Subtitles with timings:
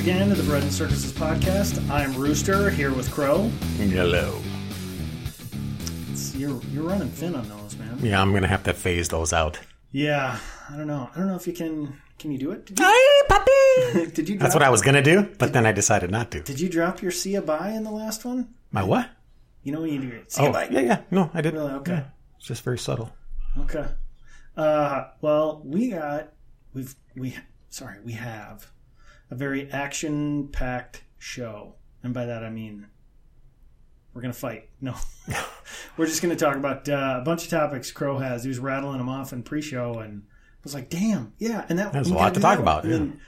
[0.00, 1.86] Again to the Bread and Circuses podcast.
[1.90, 3.50] I'm Rooster here with Crow.
[3.76, 4.40] Hello.
[6.10, 7.98] It's, you're you're running thin on those, man.
[8.00, 9.60] Yeah, I'm gonna have to phase those out.
[9.92, 10.38] Yeah,
[10.70, 11.10] I don't know.
[11.14, 12.00] I don't know if you can.
[12.18, 12.64] Can you do it?
[12.64, 14.10] Did you, Hey, puppy.
[14.14, 16.40] did you drop, That's what I was gonna do, but then I decided not to.
[16.40, 18.54] Did you drop your see a bye in the last one?
[18.72, 19.10] My what?
[19.64, 20.68] You know when you do your see Oh, bye.
[20.70, 21.00] yeah, yeah.
[21.10, 21.60] No, I didn't.
[21.60, 21.72] Really?
[21.74, 22.04] Okay.
[22.38, 23.12] It's just very subtle.
[23.58, 23.84] Okay.
[24.56, 26.32] Uh, well, we got
[26.72, 27.36] we've we
[27.68, 28.66] sorry we have
[29.30, 32.86] a very action packed show, and by that I mean
[34.12, 34.68] we're gonna fight.
[34.82, 34.94] No,
[35.98, 38.44] we're just gonna talk about uh, a bunch of topics Crow has.
[38.44, 41.92] He was rattling them off in pre-show, and I was like, "Damn, yeah!" And that
[41.94, 42.84] was a lot gotta talk about.
[42.84, 43.20] And yeah.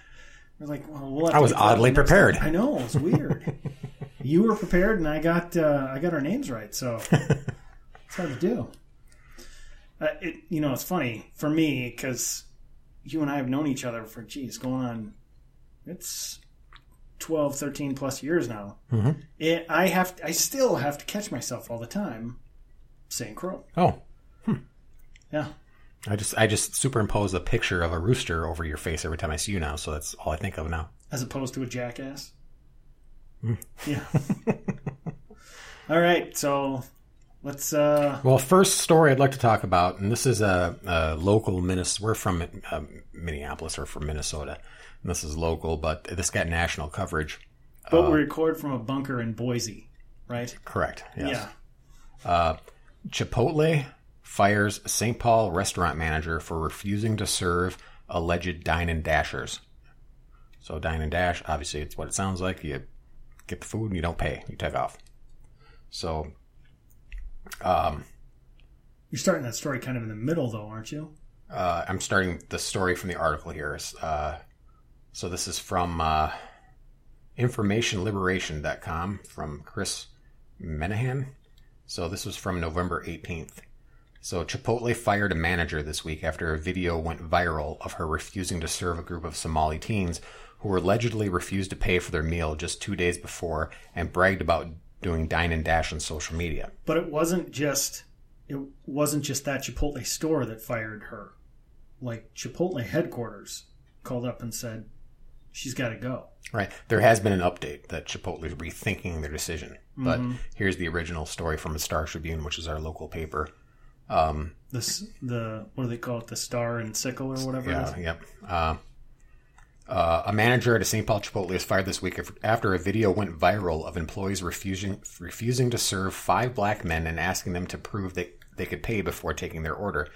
[0.58, 2.36] We're like, well, we'll I to was to oddly prepared.
[2.36, 2.46] time.
[2.46, 3.54] I know it was weird.
[4.22, 8.28] you were prepared, and I got uh, I got our names right, so it's hard
[8.30, 8.68] to do.
[10.00, 12.44] Uh, it, you know, it's funny for me because
[13.04, 15.14] you and I have known each other for, geez, going on,
[15.86, 16.40] it's
[17.18, 18.76] 12, 13 plus years now.
[18.92, 19.22] Mhm.
[19.38, 22.38] It, I have, I still have to catch myself all the time
[23.08, 23.64] saying crow.
[23.76, 24.02] Oh,
[25.32, 25.48] Yeah.
[26.08, 29.30] I just I just superimposed a picture of a rooster over your face every time
[29.30, 30.90] I see you now, so that's all I think of now.
[31.12, 32.32] As opposed to a jackass.
[33.40, 33.54] Hmm.
[33.86, 34.04] Yeah.
[35.88, 36.36] all right.
[36.36, 36.82] So
[37.44, 41.14] let's, uh, Well, first story I'd like to talk about, and this is a, a
[41.16, 42.04] local Minnesota.
[42.04, 44.58] We're from um, Minneapolis or from Minnesota,
[45.02, 47.40] and this is local, but this got national coverage.
[47.90, 49.88] but Uh, we record from a bunker in Boise,
[50.28, 50.54] right?
[50.64, 51.04] Correct.
[51.16, 51.48] Yes.
[52.24, 52.56] Yeah.
[53.08, 53.84] Chipotle
[54.22, 55.18] fires St.
[55.18, 57.76] Paul restaurant manager for refusing to serve
[58.08, 59.60] alleged dine and dashers.
[60.60, 62.62] So dine and dash, obviously, it's what it sounds like.
[62.62, 62.82] You
[63.48, 64.44] get the food and you don't pay.
[64.48, 64.96] You take off.
[65.90, 66.32] So
[69.10, 71.12] You're starting that story kind of in the middle, though, aren't you?
[71.50, 73.78] uh, I'm starting the story from the article here.
[74.00, 74.36] Uh,
[75.12, 76.30] so this is from uh,
[77.38, 80.06] informationliberation.com from Chris
[80.60, 81.26] Menahan.
[81.86, 83.58] So this was from November 18th.
[84.20, 88.60] So Chipotle fired a manager this week after a video went viral of her refusing
[88.60, 90.20] to serve a group of Somali teens
[90.60, 94.40] who were allegedly refused to pay for their meal just two days before and bragged
[94.40, 94.68] about
[95.02, 96.70] doing dine and dash on social media.
[96.86, 98.04] But it wasn't just
[98.48, 101.32] it wasn't just that Chipotle store that fired her.
[102.00, 103.64] Like Chipotle headquarters
[104.04, 104.84] called up and said
[105.52, 106.26] she's got to go.
[106.52, 106.70] Right.
[106.88, 109.78] There has been an update that Chipotle is rethinking their decision.
[109.96, 110.20] But
[110.54, 113.48] here's the original story from the Star Tribune, which is our local paper.
[114.08, 116.26] Um, This the what do they call it?
[116.26, 117.70] The Star and Sickle or whatever.
[117.70, 118.22] yeah, yep.
[118.46, 118.76] Uh,
[119.88, 121.06] uh, a manager at a St.
[121.06, 125.70] Paul Chipotle is fired this week after a video went viral of employees refusing refusing
[125.70, 129.34] to serve five black men and asking them to prove that they could pay before
[129.34, 130.08] taking their order.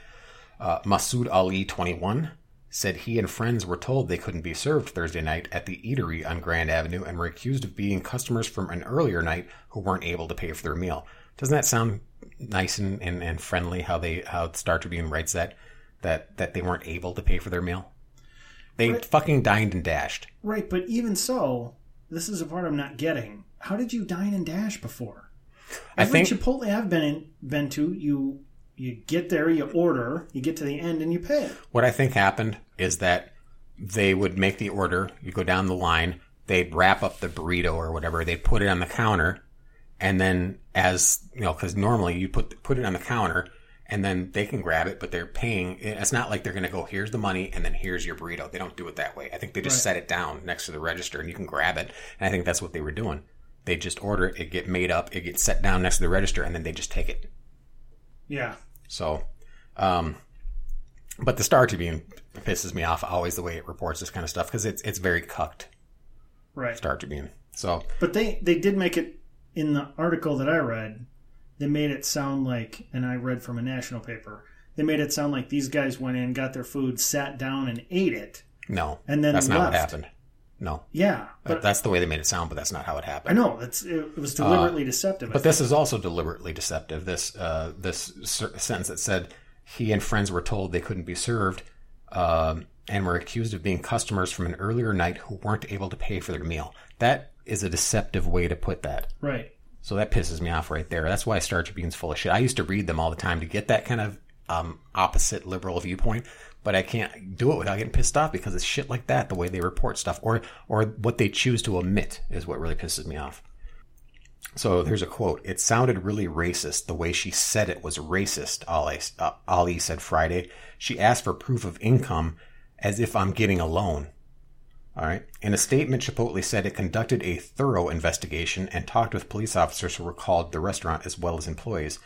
[0.60, 2.30] Uh, Masood Ali, 21,
[2.76, 6.28] said he and friends were told they couldn't be served Thursday night at the eatery
[6.28, 10.04] on Grand Avenue and were accused of being customers from an earlier night who weren't
[10.04, 11.06] able to pay for their meal.
[11.38, 12.00] Doesn't that sound
[12.38, 15.54] nice and, and, and friendly how they how Star Tribune writes that
[16.02, 17.92] that that they weren't able to pay for their meal?
[18.76, 20.26] They fucking dined and dashed.
[20.42, 21.76] Right, but even so,
[22.10, 23.44] this is a part I'm not getting.
[23.58, 25.30] How did you dine and dash before?
[25.96, 28.44] I think Chipotle I've been in, been to, you
[28.76, 31.50] you get there, you order, you get to the end, and you pay.
[31.70, 33.32] what I think happened is that
[33.78, 37.74] they would make the order, you go down the line, they'd wrap up the burrito
[37.74, 39.42] or whatever, they'd put it on the counter,
[40.00, 43.46] and then as you know, because normally you put put it on the counter,
[43.86, 45.78] and then they can grab it, but they're paying.
[45.80, 48.50] It's not like they're going to go, here's the money, and then here's your burrito.
[48.50, 49.30] They don't do it that way.
[49.32, 49.94] I think they just Right.
[49.94, 51.90] set it down next to the register, and you can grab it.
[52.20, 53.22] And I think that's what they were doing.
[53.64, 56.08] They just order it, it get made up, it gets set down next to the
[56.08, 57.30] register, and then they just take it.
[58.28, 58.56] Yeah,
[58.88, 59.24] So,
[59.76, 60.16] um,
[61.18, 62.02] but the Star Tribune
[62.34, 64.98] pisses me off always the way it reports this kind of stuff because it's it's
[64.98, 65.68] very cucked.
[66.54, 66.76] right.
[66.76, 67.30] Star Tribune.
[67.54, 69.18] So But they they did make it
[69.54, 71.06] in the article that I read.
[71.58, 74.44] They made it sound like, and I read from a national paper.
[74.76, 77.82] They made it sound like these guys went in, got their food, sat down, and
[77.90, 80.06] ate it, no, and then that's not what happened.
[80.58, 83.04] No, Yeah, but that's the way they made it sound, but that's not how it
[83.04, 83.38] happened.
[83.38, 85.30] I know that's it, was deliberately deceptive.
[85.30, 87.04] Uh, But this is also deliberately deceptive.
[87.04, 88.12] This uh, this
[88.56, 91.62] sentence that said he and friends were told they couldn't be served.
[92.10, 95.96] Um, and were accused of being customers from an earlier night who weren't able to
[95.96, 96.72] pay for their meal.
[97.00, 99.12] That is a deceptive way to put that.
[99.20, 99.52] Right.
[99.82, 101.02] So that pisses me off right there.
[101.02, 102.32] That's why Star Tribune's full of shit.
[102.32, 105.46] I used to read them all the time to get that kind of um, opposite
[105.46, 106.26] liberal viewpoint,
[106.64, 109.28] but I can't do it without getting pissed off because it's shit like that.
[109.28, 112.74] The way they report stuff, or or what they choose to omit, is what really
[112.74, 113.42] pisses me off.
[114.54, 115.42] So here's a quote.
[115.44, 116.86] It sounded really racist.
[116.86, 120.50] The way she said it was racist, Ali, uh, Ali said Friday.
[120.78, 122.36] She asked for proof of income
[122.78, 124.08] as if I'm getting a loan.
[124.96, 125.26] All right.
[125.42, 129.96] In a statement, Chipotle said it conducted a thorough investigation and talked with police officers
[129.96, 131.98] who were called the restaurant as well as employees.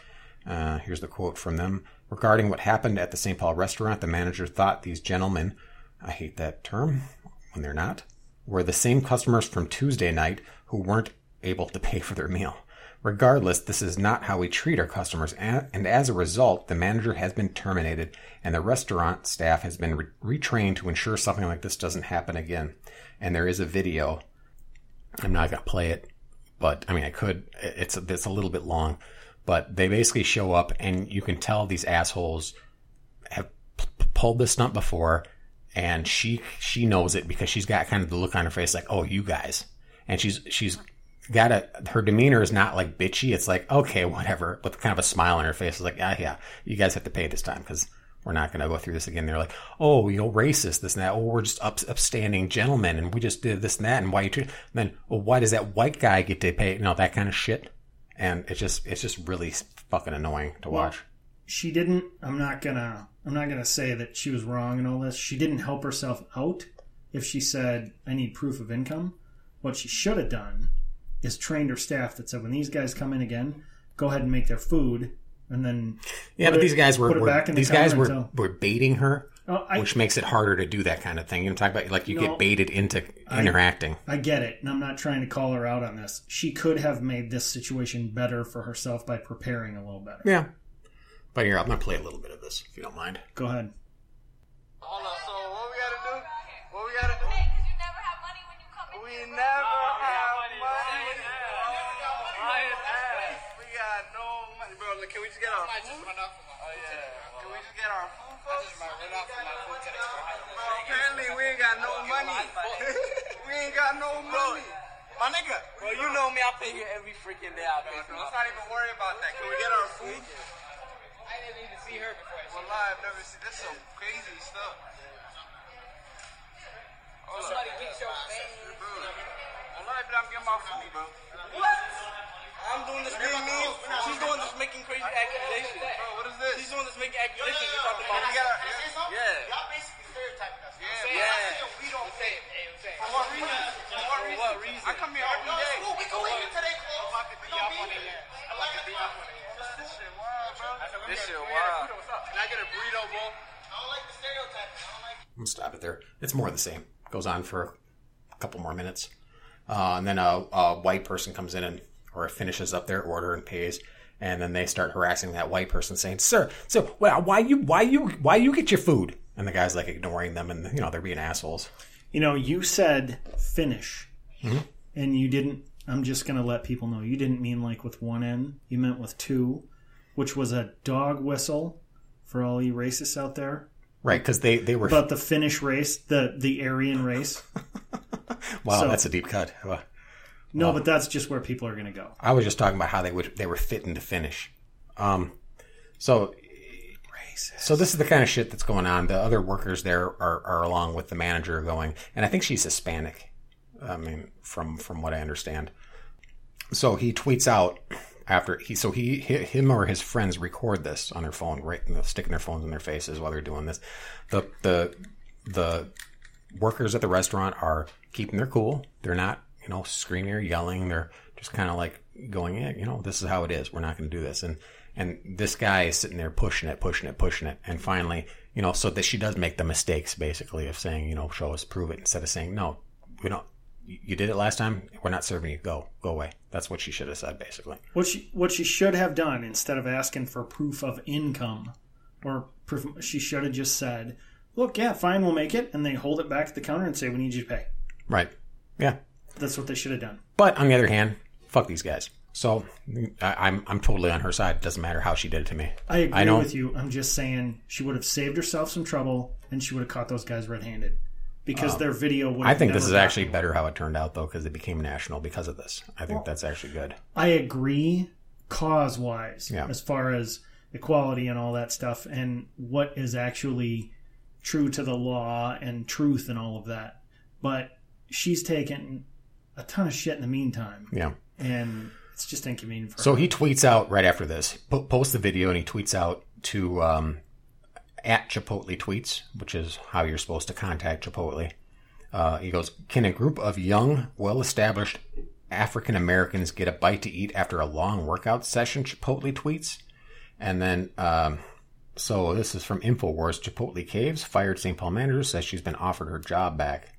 [0.46, 1.84] Uh, here's the quote from them.
[2.08, 3.38] Regarding what happened at the St.
[3.38, 5.54] Paul restaurant, the manager thought these gentlemen,
[6.02, 7.02] I hate that term
[7.52, 8.02] when they're not,
[8.46, 11.10] were the same customers from Tuesday night who weren't
[11.42, 12.56] able to pay for their meal.
[13.02, 17.14] Regardless, this is not how we treat our customers, and as a result, the manager
[17.14, 18.14] has been terminated
[18.44, 22.36] and the restaurant staff has been re- retrained to ensure something like this doesn't happen
[22.36, 22.75] again.
[23.19, 24.20] And there is a video.
[25.22, 26.08] I'm not going to play it,
[26.58, 27.48] but I mean, I could.
[27.62, 28.98] It's it's a little bit long,
[29.46, 32.54] but they basically show up and you can tell these assholes
[33.31, 35.25] have p- pulled this stunt before
[35.75, 38.75] and she she knows it because she's got kind of the look on her face
[38.75, 39.66] like, "Oh, you guys."
[40.08, 40.78] And she's she's
[41.31, 43.32] got a her demeanor is not like bitchy.
[43.32, 45.75] It's like okay, whatever, with kind of a smile on her face.
[45.75, 47.86] It's like, ah, yeah, you guys have to pay this time because
[48.25, 49.25] we're not going to go through this again.
[49.25, 51.12] They're like, oh, you know, racist, this and that.
[51.14, 54.02] Oh, we're just up, upstanding gentlemen, and we just did this and that.
[54.02, 54.31] And why you?
[54.31, 56.75] Treat, then, well, why does that white guy get to pay?
[56.75, 57.70] You know, that kind of shit.
[58.20, 59.50] And it's just, it's just really
[59.90, 61.02] fucking annoying to Well, watch.
[61.46, 62.05] She didn't.
[62.22, 63.08] I'm not gonna.
[63.26, 65.17] I'm not gonna say that she was wrong and all this.
[65.17, 66.64] She didn't help herself out.
[67.12, 69.14] If she said, "I need proof of income,"
[69.62, 70.69] what she should have done
[71.22, 73.64] is trained her staff that said, "When these guys come in again,
[73.96, 75.11] go ahead and make their food,
[75.49, 75.99] and then
[76.37, 78.49] Yeah, but it- these guys were, were back in the these guys were until- were
[78.50, 81.43] baiting her, Oh, I, which makes it harder to do that kind of thing.
[81.43, 82.20] You know, talk about like you No.
[82.29, 83.02] get baited into
[83.37, 83.97] interacting.
[84.06, 86.23] I get it, and I'm not trying to call her out on this.
[86.29, 90.23] She could have made this situation better for herself by preparing a little better.
[90.25, 90.44] yeah.
[91.35, 93.19] But here, I'm gonna play a little bit of this if you don't mind.
[93.35, 93.73] Go ahead.
[94.81, 96.14] Hold on, so what we gotta do?
[96.75, 97.26] What we gotta do?
[97.26, 99.26] Because you never have money when you come in We here.
[99.35, 100.58] never oh, have money.
[103.58, 104.26] We got no
[104.58, 104.88] money, bro.
[105.00, 106.03] Look, can we just get our food?
[106.06, 107.43] Oh yeah.
[107.43, 108.30] Can we just get our food first?
[108.30, 108.30] Bro,
[110.90, 112.40] apparently we ain't got no money.
[113.46, 114.66] we ain't got no money.
[115.20, 115.56] My nigga.
[115.78, 117.69] Bro, you know me, I pay here every freaking day.
[117.69, 119.37] I pay for Let's not even worry about that.
[119.37, 120.16] Can we get our food?
[120.16, 122.64] I didn't even see her before.
[122.64, 123.60] Wallahi, I've never seen this.
[123.60, 124.75] Some crazy stuff.
[127.28, 127.52] Hold up.
[127.52, 128.48] Somebody get your man.
[129.76, 131.04] Wallahi, but I'm getting my food, bro.
[132.68, 133.14] I'm doing this.
[133.16, 133.58] Me, me,
[134.04, 135.80] she's doing this making crazy accusations.
[135.80, 136.54] Bro, what is this?
[136.60, 137.70] She's doing this making accusations.
[137.70, 138.60] You're talking about We gotta-
[139.10, 139.16] yeah.
[139.16, 139.60] Yeah.
[140.80, 141.66] Yeah, Yeah.
[141.80, 143.00] we don't Say it, hey, say it.
[143.00, 143.48] For what reason?
[143.50, 144.38] For what reason?
[144.40, 144.82] what reason?
[144.86, 145.74] I come here every day.
[145.80, 146.76] We can leave it today.
[146.76, 148.00] I'm about to be up on it.
[148.00, 149.36] I'm about to be up on it.
[149.80, 150.70] This shit wild, bro.
[151.08, 151.88] This shit wild.
[151.90, 153.24] Can I get a burrito, bro?
[154.20, 156.00] I'm gonna stop it there.
[156.20, 156.84] It's more of the same.
[157.10, 157.74] Goes on for
[158.32, 159.08] a couple more minutes,
[159.68, 161.80] uh, and then a, a white person comes in and
[162.14, 163.80] or finishes up their order and pays,
[164.20, 167.82] and then they start harassing that white person, saying, "Sir, so well, why you why
[167.82, 170.90] you why you get your food?" And the guy's like ignoring them, and you know
[170.90, 171.70] they're being assholes.
[172.12, 174.08] You know, you said finish,
[174.42, 174.58] Mm-hmm.
[174.96, 175.64] and you didn't.
[175.88, 178.60] I'm just going to let people know you didn't mean like with one N.
[178.69, 179.64] You meant with two,
[180.14, 181.81] which was a dog whistle
[182.24, 183.69] for all you racists out there.
[184.02, 184.20] Right?
[184.20, 184.88] Because they they were.
[184.88, 187.43] But the Finnish race, the the Aryan race.
[188.64, 189.52] wow, so- that's a deep cut.
[190.52, 192.12] Well, No, but that's just where people are going to go.
[192.20, 194.52] I was just talking about how they would they were fitting to finish.
[194.96, 195.32] Um,
[195.98, 196.34] so
[197.58, 199.06] so this is the kind of shit that's going on.
[199.06, 202.62] The other workers there are, are along with the manager going, and I think she's
[202.64, 203.30] Hispanic.
[203.82, 205.70] I mean, from from what I understand.
[206.72, 207.78] So he tweets out
[208.28, 211.80] after he so he hi- him or his friends record this on their phone, right,
[211.88, 213.80] you know, sticking their phones in their faces while they're doing this.
[214.30, 214.94] The the
[215.46, 215.88] the
[216.58, 218.84] workers at the restaurant are keeping their cool.
[219.02, 220.88] They're not, you know, screaming or yelling.
[220.88, 223.72] They're just kind of like going, yeah, you know, this is how it is.
[223.72, 224.43] We're not going to do this.
[224.43, 224.58] And
[224.96, 228.62] and this guy is sitting there pushing it, pushing it, pushing it, and finally, you
[228.62, 231.64] know, so that she does make the mistakes basically of saying, you know, show us,
[231.64, 232.79] prove it, instead of saying, no,
[233.22, 233.44] we don't.
[233.86, 234.82] You did it last time.
[235.02, 235.58] We're not serving you.
[235.58, 236.32] Go, go away.
[236.50, 237.79] That's what she should have said, basically.
[237.93, 241.72] What she what she should have done instead of asking for proof of income,
[242.24, 244.17] or proof, she should have just said,
[244.55, 246.96] "Look, yeah, fine, we'll make it," and they hold it back at the counter and
[246.96, 247.67] say, "We need you to pay."
[248.08, 248.31] Right.
[248.79, 248.96] Yeah.
[249.41, 250.20] That's what they should have done.
[250.37, 251.17] But on the other hand,
[251.49, 252.11] fuck these guys.
[252.32, 252.65] So
[253.20, 254.56] I, I'm I'm totally on her side.
[254.56, 255.73] It doesn't matter how she did it to me.
[255.89, 256.75] I agree I know- with you.
[256.77, 260.09] I'm just saying she would have saved herself some trouble and she would have caught
[260.09, 260.97] those guys red-handed
[261.44, 262.43] because their video would.
[262.43, 264.81] Um, I think this is actually better how it turned out though, because it became
[264.81, 265.82] national because of this.
[265.99, 266.94] I think that's actually good.
[267.17, 268.09] I agree,
[268.49, 269.67] cause-wise, Yeah.
[269.69, 270.41] as far as
[270.73, 273.91] equality and all that stuff, and what is actually
[274.43, 277.03] true to the law and truth and all of that.
[277.43, 277.70] But
[278.11, 279.05] she's taken
[279.60, 281.12] a ton of shit in the meantime, Yeah.
[281.38, 283.02] and it's just inconvenient for her.
[283.02, 286.24] So he tweets out right after this, po- posts the video, and he tweets out
[286.43, 287.19] to um,
[288.05, 291.52] at Chipotle tweets, which is how you're supposed to contact Chipotle.
[292.12, 294.98] Uh, he goes, "Can a group of young, well-established
[295.50, 299.79] African Americans get a bite to eat after a long workout session?" Chipotle tweets,
[300.38, 301.38] and then um,
[301.96, 303.40] so this is from Infowars.
[303.40, 304.76] Chipotle Caves fired St.
[304.76, 306.94] Paul manager says she's been offered her job back,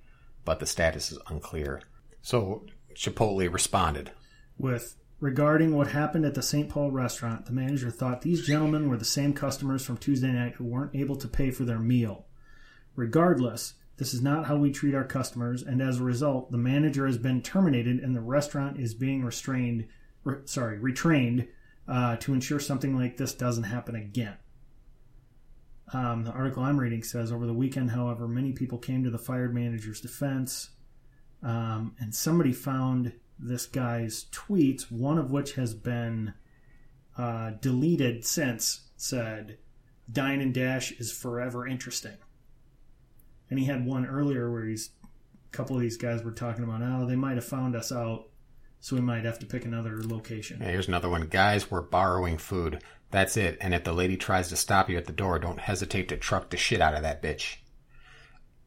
[0.46, 1.82] but the status is unclear.
[2.22, 4.12] So Chipotle responded.
[4.58, 6.68] with regarding what happened at the St.
[6.70, 10.66] Paul restaurant, the manager thought these gentlemen were the same customers from Tuesday night who
[10.66, 12.25] weren't able to pay for their meal.
[12.96, 17.06] Regardless, this is not how we treat our customers, and as a result, the manager
[17.06, 19.88] has been terminated and the restaurant is being restrained,
[20.24, 21.48] re, sorry, retrained
[21.88, 24.38] uh, to ensure something like this doesn't happen again.
[25.94, 29.20] Um, the article I'm reading says over the weekend, however, many people came to the
[29.20, 30.70] fired manager's defense,
[31.44, 36.34] um, and somebody found this guy's tweets, one of which has been
[37.18, 39.58] uh, deleted since, said,
[40.12, 42.18] Dine and Dash is forever interesting.
[43.50, 46.82] And he had one earlier where he's a couple of these guys were talking about,
[46.82, 48.30] oh, they might have found us out,
[48.80, 50.60] so we might have to pick another location.
[50.62, 51.28] Yeah, here's another one.
[51.28, 52.84] Guys, we're borrowing food.
[53.10, 53.58] That's it.
[53.60, 56.50] And if the lady tries to stop you at the door, don't hesitate to truck
[56.50, 57.58] the shit out of that bitch.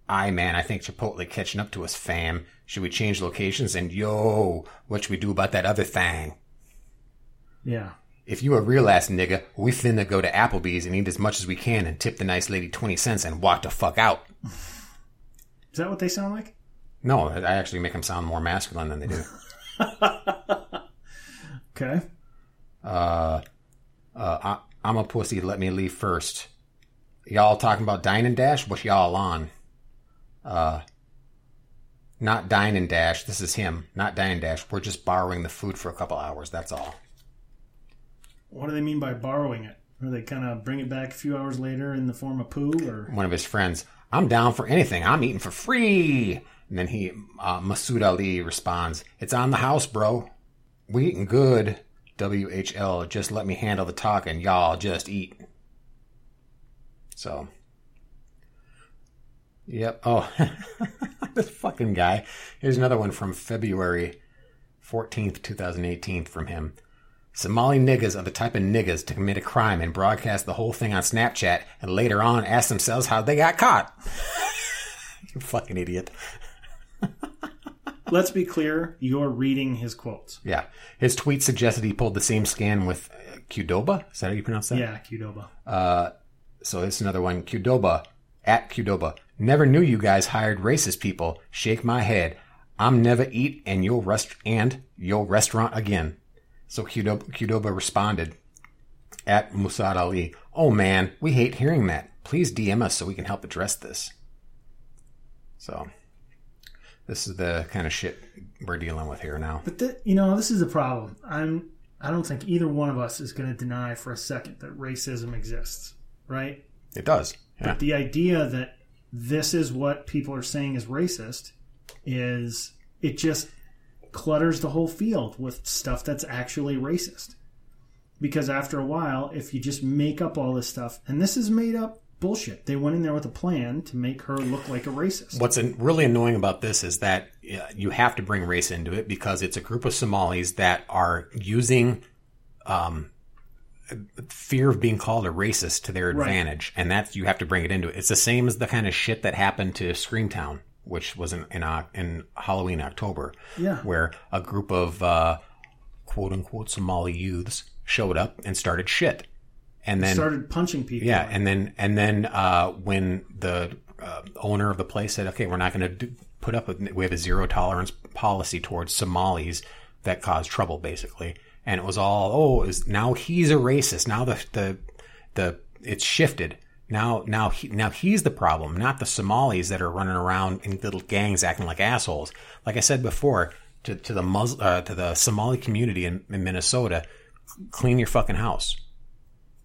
[0.08, 2.44] Aye, man, I think Chipotle catching up to us, fam.
[2.66, 3.74] Should we change locations?
[3.74, 6.34] And yo, what should we do about that other thing?
[7.64, 7.90] Yeah.
[8.26, 11.40] If you a real ass nigga, we finna go to Applebee's and eat as much
[11.40, 14.24] as we can and tip the nice lady 20 cents and walk the fuck out.
[14.44, 16.54] Is that what they sound like?
[17.02, 19.22] No, I actually make them sound more masculine than they do.
[21.76, 22.00] Okay.
[22.84, 23.40] Uh,
[24.14, 25.40] uh, I, I'm a pussy.
[25.40, 26.48] Let me leave first.
[27.26, 28.68] Y'all talking about dine and dash?
[28.68, 29.50] What y'all on?
[30.44, 30.80] Uh,
[32.20, 33.24] not dine and dash.
[33.24, 33.86] This is him.
[33.94, 34.64] Not dine and dash.
[34.70, 36.50] We're just borrowing the food for a couple hours.
[36.50, 36.94] That's all.
[38.50, 39.76] What do they mean by borrowing it?
[40.02, 42.50] Or they kind of bring it back a few hours later in the form of
[42.50, 43.84] poo, or One of his friends.
[44.12, 45.04] I'm down for anything.
[45.04, 46.40] I'm eating for free.
[46.68, 50.30] And then he, uh, Masood Ali responds, "It's on the house, bro.
[50.88, 51.80] We eating good.
[52.16, 53.06] WHL.
[53.08, 54.40] Just let me handle the talking.
[54.40, 55.40] Y'all just eat."
[57.16, 57.48] So.
[59.66, 60.02] Yep.
[60.04, 60.30] Oh,
[61.34, 62.26] this fucking guy.
[62.58, 64.20] Here's another one from February
[64.86, 66.74] 14th, 2018 from him.
[67.32, 70.72] Somali niggas are the type of niggas to commit a crime and broadcast the whole
[70.72, 73.92] thing on Snapchat and later on ask themselves how they got caught.
[75.34, 76.10] you fucking idiot.
[78.12, 80.38] let's be clear, you're reading his quotes.
[80.44, 80.66] Yeah.
[80.98, 84.10] His tweet suggested he pulled the same scan with uh, Qdoba.
[84.12, 84.78] Is that how you pronounce that?
[84.78, 86.12] Yeah, Qdoba.
[86.62, 87.42] So this is another one.
[87.42, 88.04] Qdoba.
[88.44, 89.16] At Qdoba.
[89.38, 91.40] Never knew you guys hired racist people.
[91.50, 92.36] Shake my head.
[92.78, 96.16] I'm never eat and your rest and your restaurant again.
[96.68, 98.36] So Qdoba, responded
[99.26, 100.34] at Masood Ali.
[100.52, 102.10] Oh man, we hate hearing that.
[102.24, 104.12] Please DM us so we can help address this.
[105.58, 105.88] So
[107.06, 108.18] this is the kind of shit
[108.66, 109.62] we're dealing with here now.
[109.64, 111.16] But th- you know, this is the problem.
[111.24, 111.70] I'm.
[112.00, 114.76] I don't think either one of us is going to deny for a second that
[114.78, 115.94] racism exists,
[116.28, 116.62] right?
[116.94, 117.34] It does.
[117.60, 117.68] Yeah.
[117.68, 118.76] But the idea that
[119.16, 121.52] this is what people are saying is racist
[122.04, 123.48] is it just
[124.10, 127.36] clutters the whole field with stuff that's actually racist.
[128.20, 131.48] Because after a while, if you just make up all this stuff, and this is
[131.48, 134.88] made up bullshit, they went in there with a plan to make her look like
[134.88, 135.40] a racist.
[135.40, 139.06] What's really annoying about this is that uh, you have to bring race into it
[139.06, 142.02] because it's a group of Somalis that are using
[142.66, 143.10] um,
[144.28, 146.26] fear of being called a racist to their Right.
[146.28, 147.96] advantage, and that's you have to bring it into it.
[147.96, 151.46] It's the same as the kind of shit that happened to Screamtown, which was in
[151.50, 153.76] in, Oc- in Halloween October, Yeah.
[153.78, 155.38] where a group of uh,
[156.06, 159.26] quote unquote Somali youths showed up and started shit,
[159.86, 161.06] and then Started punching people.
[161.06, 165.46] yeah, and then and then uh, when the uh, owner of the place said, "Okay,
[165.46, 166.08] we're not going to
[166.40, 169.62] put up with we have a zero tolerance policy towards Somalis
[170.04, 171.34] that cause trouble, basically,"
[171.66, 174.08] and it was all, "Oh, is now he's a racist.
[174.08, 174.78] Now the the
[175.34, 179.90] the it's shifted." Now, now, he, now he's the problem, not the Somalis that are
[179.90, 182.30] running around in little gangs acting like assholes.
[182.66, 183.54] Like I said before,
[183.84, 187.04] to, to the Mus- uh, to the Somali community in, in Minnesota,
[187.70, 188.76] clean your fucking house,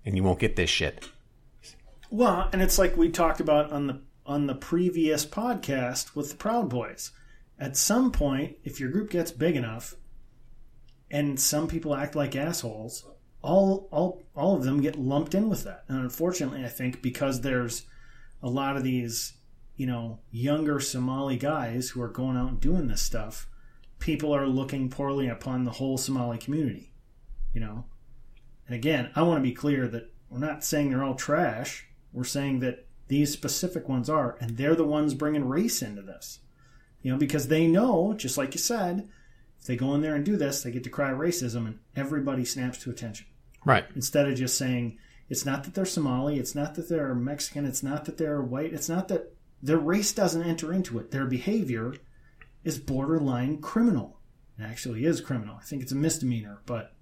[0.06, 1.10] and you won't get this shit.
[2.10, 6.36] Well, and it's like we talked about on the on the previous podcast with the
[6.36, 7.12] Proud Boys.
[7.58, 9.96] At some point, if your group gets big enough,
[11.12, 13.06] and some people act like assholes,
[13.42, 15.86] all all all of them get lumped in with that.
[15.88, 17.86] And unfortunately, I think because there's
[18.42, 19.34] a lot of these,
[19.76, 23.50] you know, younger Somali guys who are going out and doing this stuff,
[24.00, 26.94] people are looking poorly upon the whole Somali community.
[27.54, 27.86] You know,
[28.68, 31.88] and again, I want to be clear that we're not saying they're all trash.
[32.14, 36.40] We're saying that these specific ones are, and they're the ones bringing race into this.
[37.02, 39.10] You know, because they know, just like you said,
[39.60, 42.46] if they go in there and do this, they get to cry racism, and everybody
[42.46, 43.26] snaps to attention.
[43.66, 43.86] Right.
[43.96, 44.98] Instead of just saying,
[45.28, 48.74] it's not that they're Somali, it's not that they're Mexican, it's not that they're white,
[48.74, 51.12] it's not that their race doesn't enter into it.
[51.12, 51.94] Their behavior
[52.64, 54.20] is borderline criminal.
[54.58, 55.58] It actually is criminal.
[55.60, 56.94] I think it's a misdemeanor, but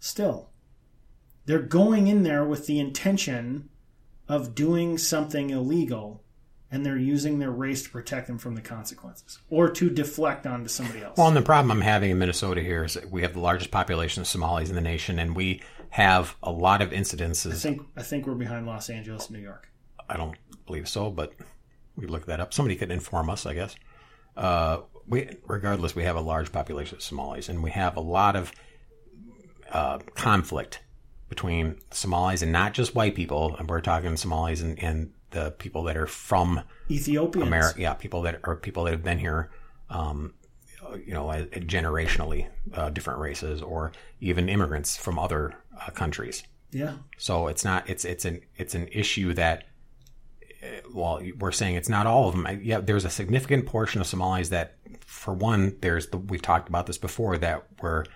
[0.00, 0.50] still,
[1.46, 3.68] they're going in there with the intention
[4.28, 6.23] of doing something illegal
[6.70, 10.68] and they're using their race to protect them from the consequences or to deflect onto
[10.68, 11.16] somebody else.
[11.16, 13.70] Well, and the problem I'm having in Minnesota here is that we have the largest
[13.70, 17.52] population of Somalis in the nation, and we have a lot of incidences.
[17.52, 19.70] I think I think we're behind Los Angeles and New York.
[20.08, 21.32] I don't believe so, but
[21.96, 22.52] we look that up.
[22.52, 23.76] Somebody could inform us, I guess.
[24.36, 28.36] Uh, we, regardless, we have a large population of Somalis, and we have a lot
[28.36, 28.52] of
[29.70, 30.80] uh, conflict
[31.28, 33.56] between Somalis and not just white people.
[33.56, 36.62] And we're talking Somalis and, and the people that are from.
[37.42, 37.80] America.
[37.80, 39.50] Yeah, people that are people that have been here,
[39.90, 40.32] um,
[41.04, 46.44] you know, generationally, uh, different races, or even immigrants from other uh, countries.
[46.70, 46.94] Yeah.
[47.18, 49.64] So it's not it's it's an it's an issue that
[50.62, 52.60] uh, well we're saying it's not all of them.
[52.62, 56.86] Yeah, there's a significant portion of Somalis that, for one, there's the we've talked about
[56.86, 58.06] this before that were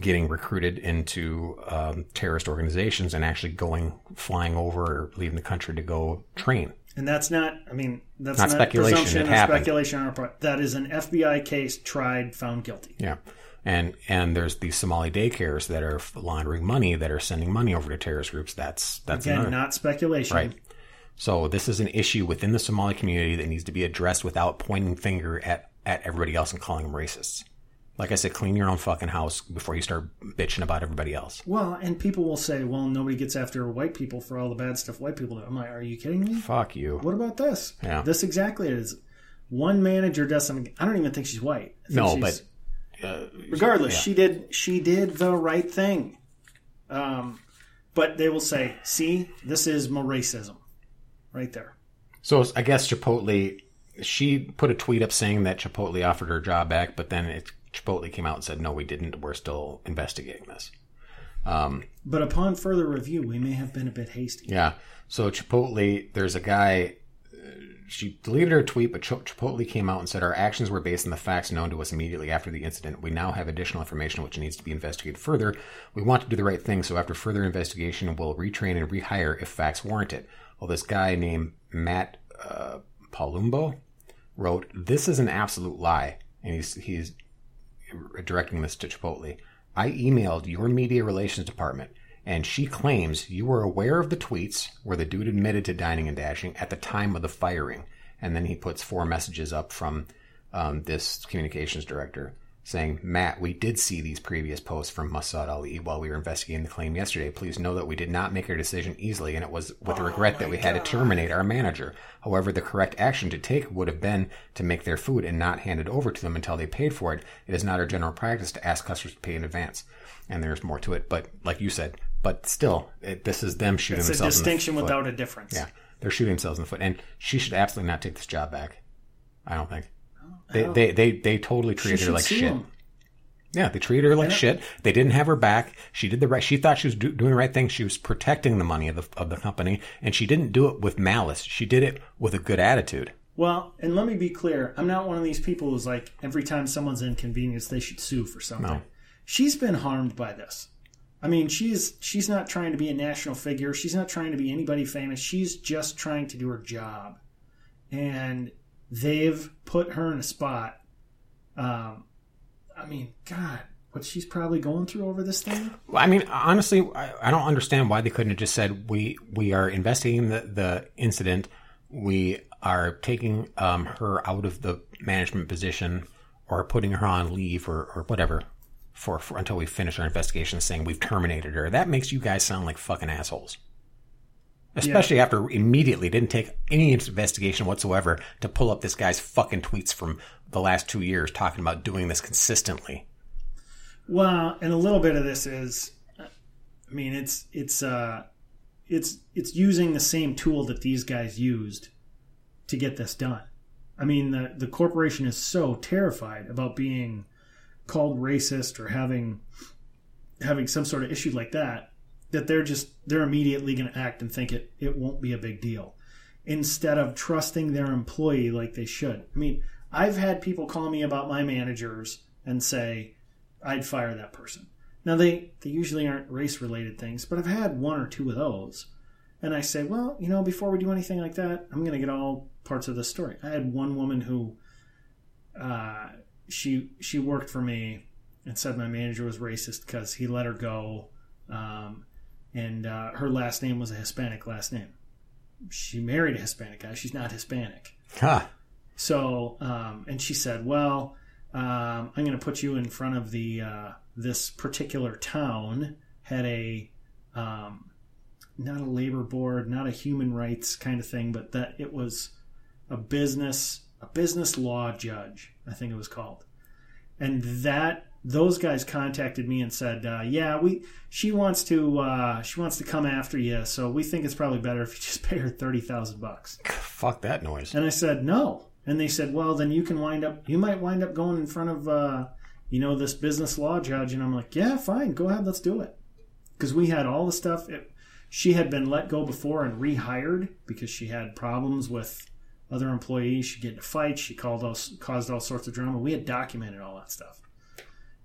[0.00, 5.74] getting recruited into um, terrorist organizations and actually going flying over or leaving the country
[5.74, 6.72] to go train.
[6.96, 10.40] And that's not, I mean, that's Not not, speculation, presumption it speculation on our part.
[10.40, 12.94] That is an FBI case tried, found guilty.
[12.98, 13.16] Yeah.
[13.64, 17.88] And and there's these Somali daycares that are laundering money that are sending money over
[17.90, 18.54] to terrorist groups.
[18.54, 20.36] That's that's Again, another not speculation.
[20.36, 20.52] Right.
[21.14, 24.58] So this is an issue within the Somali community that needs to be addressed without
[24.58, 27.44] pointing finger at, at everybody else and calling them racists.
[27.98, 31.42] Like I said, clean your own fucking house before you start bitching about everybody else.
[31.46, 34.78] Well, and people will say, well, nobody gets after white people for all the bad
[34.78, 35.44] stuff white people do.
[35.44, 36.34] I'm like, are you kidding me?
[36.34, 36.98] Fuck you.
[37.02, 37.74] What about this?
[37.82, 38.02] Yeah.
[38.02, 38.96] This exactly is.
[39.50, 40.72] One manager does something.
[40.78, 41.76] I don't even think she's white.
[41.86, 42.40] Think No, she's-
[43.00, 44.00] but uh, regardless, yeah.
[44.00, 46.18] she did she did the right thing.
[46.88, 47.40] Um,
[47.94, 50.56] but they will say, "See, this is more racism,
[51.32, 51.76] right there."
[52.22, 53.58] So I guess Chipotle,
[54.02, 57.50] she put a tweet up saying that Chipotle offered her job back, but then it,
[57.72, 59.20] Chipotle came out and said, no, we didn't.
[59.20, 60.70] We're still investigating this.
[62.04, 64.46] But upon further review, we may have been a bit hasty.
[64.48, 64.74] Yeah.
[65.08, 66.96] So Chipotle, there's a guy.
[67.34, 67.36] uh,
[67.88, 71.04] She deleted her tweet, but Chip- Chipotle came out and said our actions were based
[71.06, 73.02] on the facts known to us immediately after the incident.
[73.02, 75.54] We now have additional information which needs to be investigated further.
[75.94, 79.40] We want to do the right thing, so after further investigation, we'll retrain and rehire
[79.42, 80.28] if facts warrant it.
[80.60, 82.78] Well, this guy named Matt uh,
[83.10, 83.78] Palumbo
[84.36, 87.12] wrote, "This is an absolute lie," and he's he's
[88.24, 89.36] directing this to Chipotle.
[89.76, 91.90] I emailed your media relations department,
[92.26, 96.08] and she claims you were aware of the tweets where the dude admitted to dining
[96.08, 97.84] and dashing at the time of the firing.
[98.20, 100.06] And then he puts four messages up from
[100.52, 105.80] um, this communications director saying, Matt, we did see these previous posts from Masood Ali
[105.80, 107.30] while we were investigating the claim yesterday.
[107.30, 110.04] Please know that we did not make our decision easily, and it was with oh
[110.04, 111.94] regret that we had to terminate our manager.
[112.20, 115.60] However, the correct action to take would have been to make their food and not
[115.60, 117.24] hand it over to them until they paid for it.
[117.48, 119.82] It is not our general practice to ask customers to pay in advance.
[120.28, 123.76] And there's more to it, but like you said, but still, it, this is them
[123.76, 125.52] shooting It's a themselves in the distinction without a difference.
[125.52, 125.66] Yeah,
[125.98, 128.82] they're shooting themselves in the foot, and she should absolutely not take this job back.
[129.44, 129.86] I don't think
[130.52, 130.72] they oh.
[130.72, 132.40] they they, they totally treated her like shit.
[132.40, 132.66] him.
[133.54, 134.62] Yeah, they treated her like shit.
[134.82, 135.76] They didn't have her back.
[135.92, 136.42] She did the right.
[136.42, 137.68] She thought she was do, doing the right thing.
[137.68, 140.80] She was protecting the money of the of the company, and she didn't do it
[140.80, 141.42] with malice.
[141.42, 143.12] She did it with a good attitude.
[143.36, 144.74] Well, and let me be clear.
[144.76, 148.24] I'm not one of these people who's like every time someone's inconvenienced, they should sue
[148.24, 148.66] for something.
[148.66, 148.82] No.
[149.24, 150.68] She's been harmed by this.
[151.22, 153.72] I mean, she's she's not trying to be a national figure.
[153.72, 155.20] She's not trying to be anybody famous.
[155.20, 157.18] She's just trying to do her job,
[157.90, 158.50] and
[158.92, 160.78] they've put her in a spot.
[161.56, 162.04] Um,
[162.76, 163.60] I mean, God,
[163.92, 165.70] what she's probably going through over this thing.
[165.88, 169.18] Well, I mean, honestly, I, I don't understand why they couldn't have just said we
[169.32, 171.48] we are investigating the the incident.
[171.88, 176.06] We are taking um, her out of the management position,
[176.48, 178.42] or putting her on leave or, or whatever
[178.92, 181.68] for, for until we finish our investigation, saying we've terminated her.
[181.68, 183.56] That makes you guys sound like fucking assholes.
[184.74, 189.92] Especially after immediately didn't take any investigation whatsoever to pull up this guy's fucking tweets
[189.92, 190.18] from
[190.50, 193.06] the last two years talking about doing this consistently.
[194.08, 196.24] Well, and a little bit of this is, I
[196.90, 198.24] mean, it's it's uh,
[198.88, 201.88] it's it's using the same tool that these guys used
[202.68, 203.42] to get this done.
[203.98, 207.26] I mean, the the corporation is so terrified about being
[207.86, 209.40] called racist or having
[210.40, 211.91] having some sort of issue like that
[212.32, 215.38] that they're just they're immediately going to act and think it it won't be a
[215.38, 215.94] big deal
[216.44, 219.24] instead of trusting their employee like they should.
[219.34, 223.14] I mean, I've had people call me about my managers and say
[223.62, 224.66] I'd fire that person.
[225.04, 228.36] Now they they usually aren't race related things, but I've had one or two of
[228.36, 228.86] those.
[229.44, 231.98] And I say, well, you know, before we do anything like that, I'm going to
[231.98, 233.36] get all parts of the story.
[233.42, 234.56] I had one woman who
[235.60, 236.10] uh,
[236.48, 238.06] she she worked for me
[238.46, 241.08] and said my manager was racist because he let her go,
[241.50, 242.04] um,
[242.54, 244.88] and uh, her last name was a Hispanic last name.
[245.70, 246.94] She married a Hispanic guy.
[246.94, 247.96] She's not Hispanic.
[248.18, 248.46] Huh.
[248.96, 251.16] So, um, and she said, "Well,
[251.54, 256.44] um, I'm going to put you in front of the uh, this particular town had
[256.44, 256.90] a
[257.34, 257.90] um,
[258.58, 262.30] not a labor board, not a human rights kind of thing, but that it was
[262.90, 266.44] a business a business law judge, I think it was called,
[267.18, 272.42] and that." Those guys contacted me and said, uh, "Yeah, we she wants to uh,
[272.42, 275.22] she wants to come after you, so we think it's probably better if you just
[275.22, 276.58] pay her thirty thousand bucks."
[277.02, 277.74] Fuck that noise.
[277.74, 278.66] And I said, no.
[278.86, 281.46] And they said, well, then you can wind up, you might wind up going in
[281.48, 282.28] front of, uh,
[282.70, 284.12] you know, this business law judge.
[284.12, 285.96] And I'm like, yeah, fine, go ahead, let's do it.
[286.56, 287.68] Because we had all the stuff.
[287.68, 287.90] It,
[288.28, 292.24] she had been let go before and rehired because she had problems with
[292.70, 293.46] other employees.
[293.46, 294.20] She'd get into fights.
[294.20, 295.98] She called us, caused all sorts of drama.
[295.98, 297.40] We had documented all that stuff.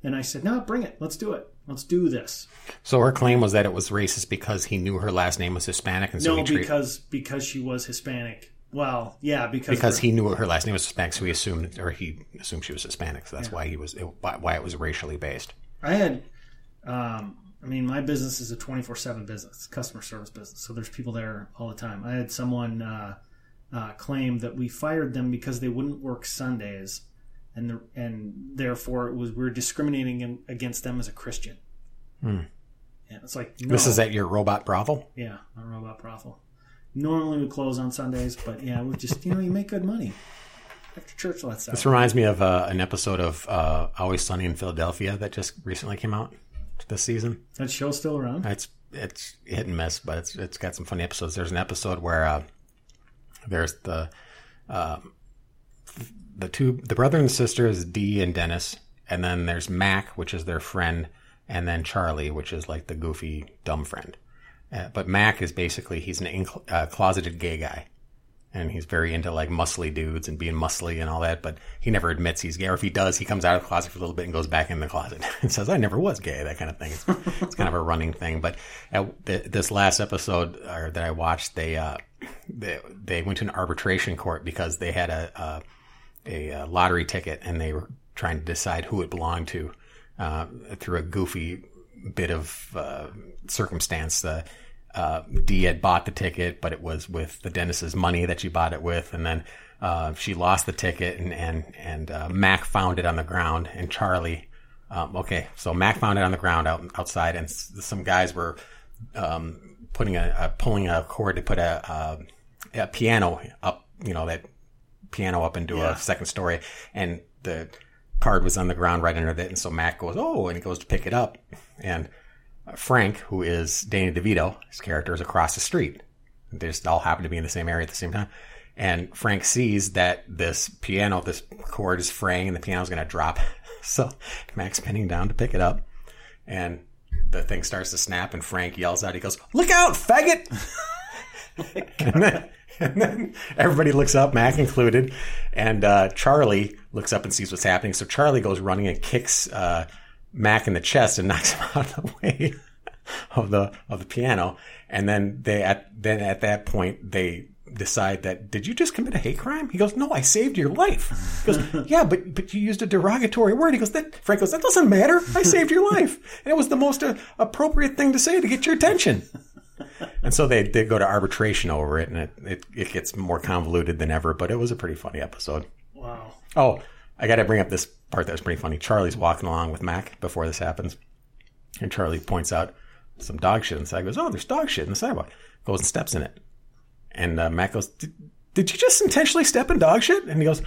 [0.04, 0.98] And I said, no, bring it.
[1.00, 1.48] Let's do it.
[1.68, 2.48] Let's do this.
[2.84, 5.66] So her claim was that it was racist because he knew her last name was
[5.66, 8.54] Hispanic, and so no, he treated because because she was Hispanic.
[8.72, 11.92] Well, yeah, because because he knew her last name was Hispanic, so he assumed or
[11.92, 13.28] he assumed she was Hispanic.
[13.28, 15.54] So that's why he was why it was racially based.
[15.84, 16.24] I had,
[16.86, 20.62] um, I mean, my business is a 24 7 business, customer service business.
[20.62, 22.04] So there's people there all the time.
[22.06, 23.16] I had someone uh,
[23.74, 27.02] uh, claim that we fired them because they wouldn't work Sundays.
[27.58, 31.58] And, the, and therefore, it was we are discriminating in, against them as a Christian.
[32.24, 32.44] Yeah,
[33.24, 33.70] it's like no.
[33.70, 35.10] This is at your robot brothel.
[35.16, 36.40] yeah, a robot brothel.
[36.94, 40.14] Normally we close on Sundays, but yeah, we just you know you make good money
[40.96, 41.76] after church lets out.
[41.76, 45.54] This reminds me of uh, an episode of uh, Always Sunny in Philadelphia that just
[45.64, 46.34] recently came out
[46.88, 47.44] this season.
[47.56, 48.46] That show's still around.
[48.46, 51.36] It's it's hit and miss, but it's it's got some funny episodes.
[51.36, 52.44] There's an episode where uh,
[53.48, 54.10] there's the
[54.70, 55.14] um,
[56.38, 58.78] the two the brother and sister is Dee and Dennis,
[59.10, 61.08] and then there's Mac, which is their friend,
[61.50, 64.16] and then Charlie, which is like the goofy dumb friend.
[64.72, 67.88] Uh, but Mac is basically he's an in, uh, closeted gay guy,
[68.54, 71.42] and he's very into like muscly dudes and being muscly and all that.
[71.42, 73.68] But he never admits he's gay, or if he does, he comes out of the
[73.68, 75.98] closet for a little bit and goes back in the closet and says, "I never
[75.98, 76.92] was gay." That kind of thing.
[76.92, 77.06] It's,
[77.42, 78.42] it's kind of a running thing.
[78.42, 78.58] But
[78.92, 81.98] at the, this last episode or that I watched, they uh,
[82.48, 85.62] they they went to an arbitration court because they had a a,
[86.28, 89.72] a lottery ticket and they were trying to decide who it belonged to
[90.20, 91.64] uh, through a goofy
[92.16, 93.08] bit of uh,
[93.48, 94.22] circumstance.
[94.22, 94.44] The
[94.96, 98.48] uh, Dee had bought the ticket, but it was with the Dennis's money that she
[98.48, 99.44] bought it with, and then
[99.82, 103.70] uh, she lost the ticket, and and and uh, Mac found it on the ground,
[103.74, 104.48] and Charlie.
[104.90, 108.34] Um, okay, so Mac found it on the ground out outside, and s- some guys
[108.34, 108.58] were
[109.14, 109.60] um,
[109.94, 112.18] putting a, a pulling a cord to put a,
[112.74, 114.46] a a piano up, you know that
[115.12, 115.92] piano up into Yeah.
[115.92, 116.60] a second story,
[116.94, 117.70] and the
[118.20, 119.40] card was on the ground right under it.
[119.40, 121.38] And so Mac goes, "Oh," and he goes to pick it up,
[121.80, 122.10] and
[122.76, 126.02] Frank, who is Danny DeVito, his character is across the street.
[126.52, 128.28] They just all happen to be in the same area at the same time.
[128.76, 131.42] And Frank sees that this piano, this
[131.72, 133.40] cord is fraying, and the piano's going to drop.
[133.84, 134.10] So
[134.56, 135.88] Mac's bending down to pick it up,
[136.46, 136.80] and
[137.30, 138.34] the thing starts to snap.
[138.34, 140.46] And Frank yells out, "He goes, look out, faggot!"
[142.00, 145.14] and, then, and then everybody looks up, Mac included,
[145.54, 147.94] and uh, Charlie looks up and sees what's happening.
[147.94, 149.88] So Charlie goes running and kicks uh,
[150.34, 152.54] Mac in the chest and knocks him out of the way
[153.36, 154.58] of the of the piano.
[154.90, 159.16] And then they at then at that point they decide that did you just commit
[159.16, 159.70] a hate crime?
[159.70, 161.44] He goes, no, I saved your life.
[161.46, 163.74] He goes, yeah, but but you used a derogatory word.
[163.74, 165.22] He goes, that Frank goes, that doesn't matter.
[165.36, 168.48] I saved your life, and it was the most uh, appropriate thing to say to
[168.48, 169.24] get your attention.
[170.24, 173.40] And so they, they go to arbitration over it, and it, it, it gets more
[173.40, 174.34] convoluted than ever.
[174.34, 175.66] But it was a pretty funny episode.
[175.94, 176.34] Wow.
[176.56, 176.80] Oh,
[177.20, 178.78] I got to bring up this part that was pretty funny.
[178.78, 180.98] Charlie's walking along with Mac before this happens,
[181.82, 182.74] and Charlie points out
[183.20, 184.00] some dog shit on the side.
[184.00, 185.30] He goes, "Oh, there's dog shit in the sidewalk."
[185.66, 186.40] Goes and steps in it,
[187.12, 188.14] and uh, Mac goes, "Did
[188.54, 190.62] did you just intentionally step in dog shit?" And he goes,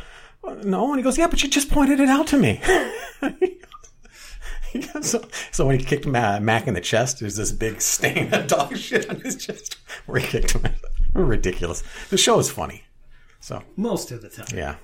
[0.45, 2.61] "Uh, "No," and he goes, "Yeah, but you just pointed it out to me."
[5.03, 8.77] So, so when he kicked Mac in the chest, there's this big stain of dog
[8.77, 10.65] shit on his chest where he kicked him.
[11.15, 11.83] Ridiculous.
[12.11, 12.85] The show is funny.
[13.41, 14.57] So Most of the time.
[14.57, 14.77] yeah.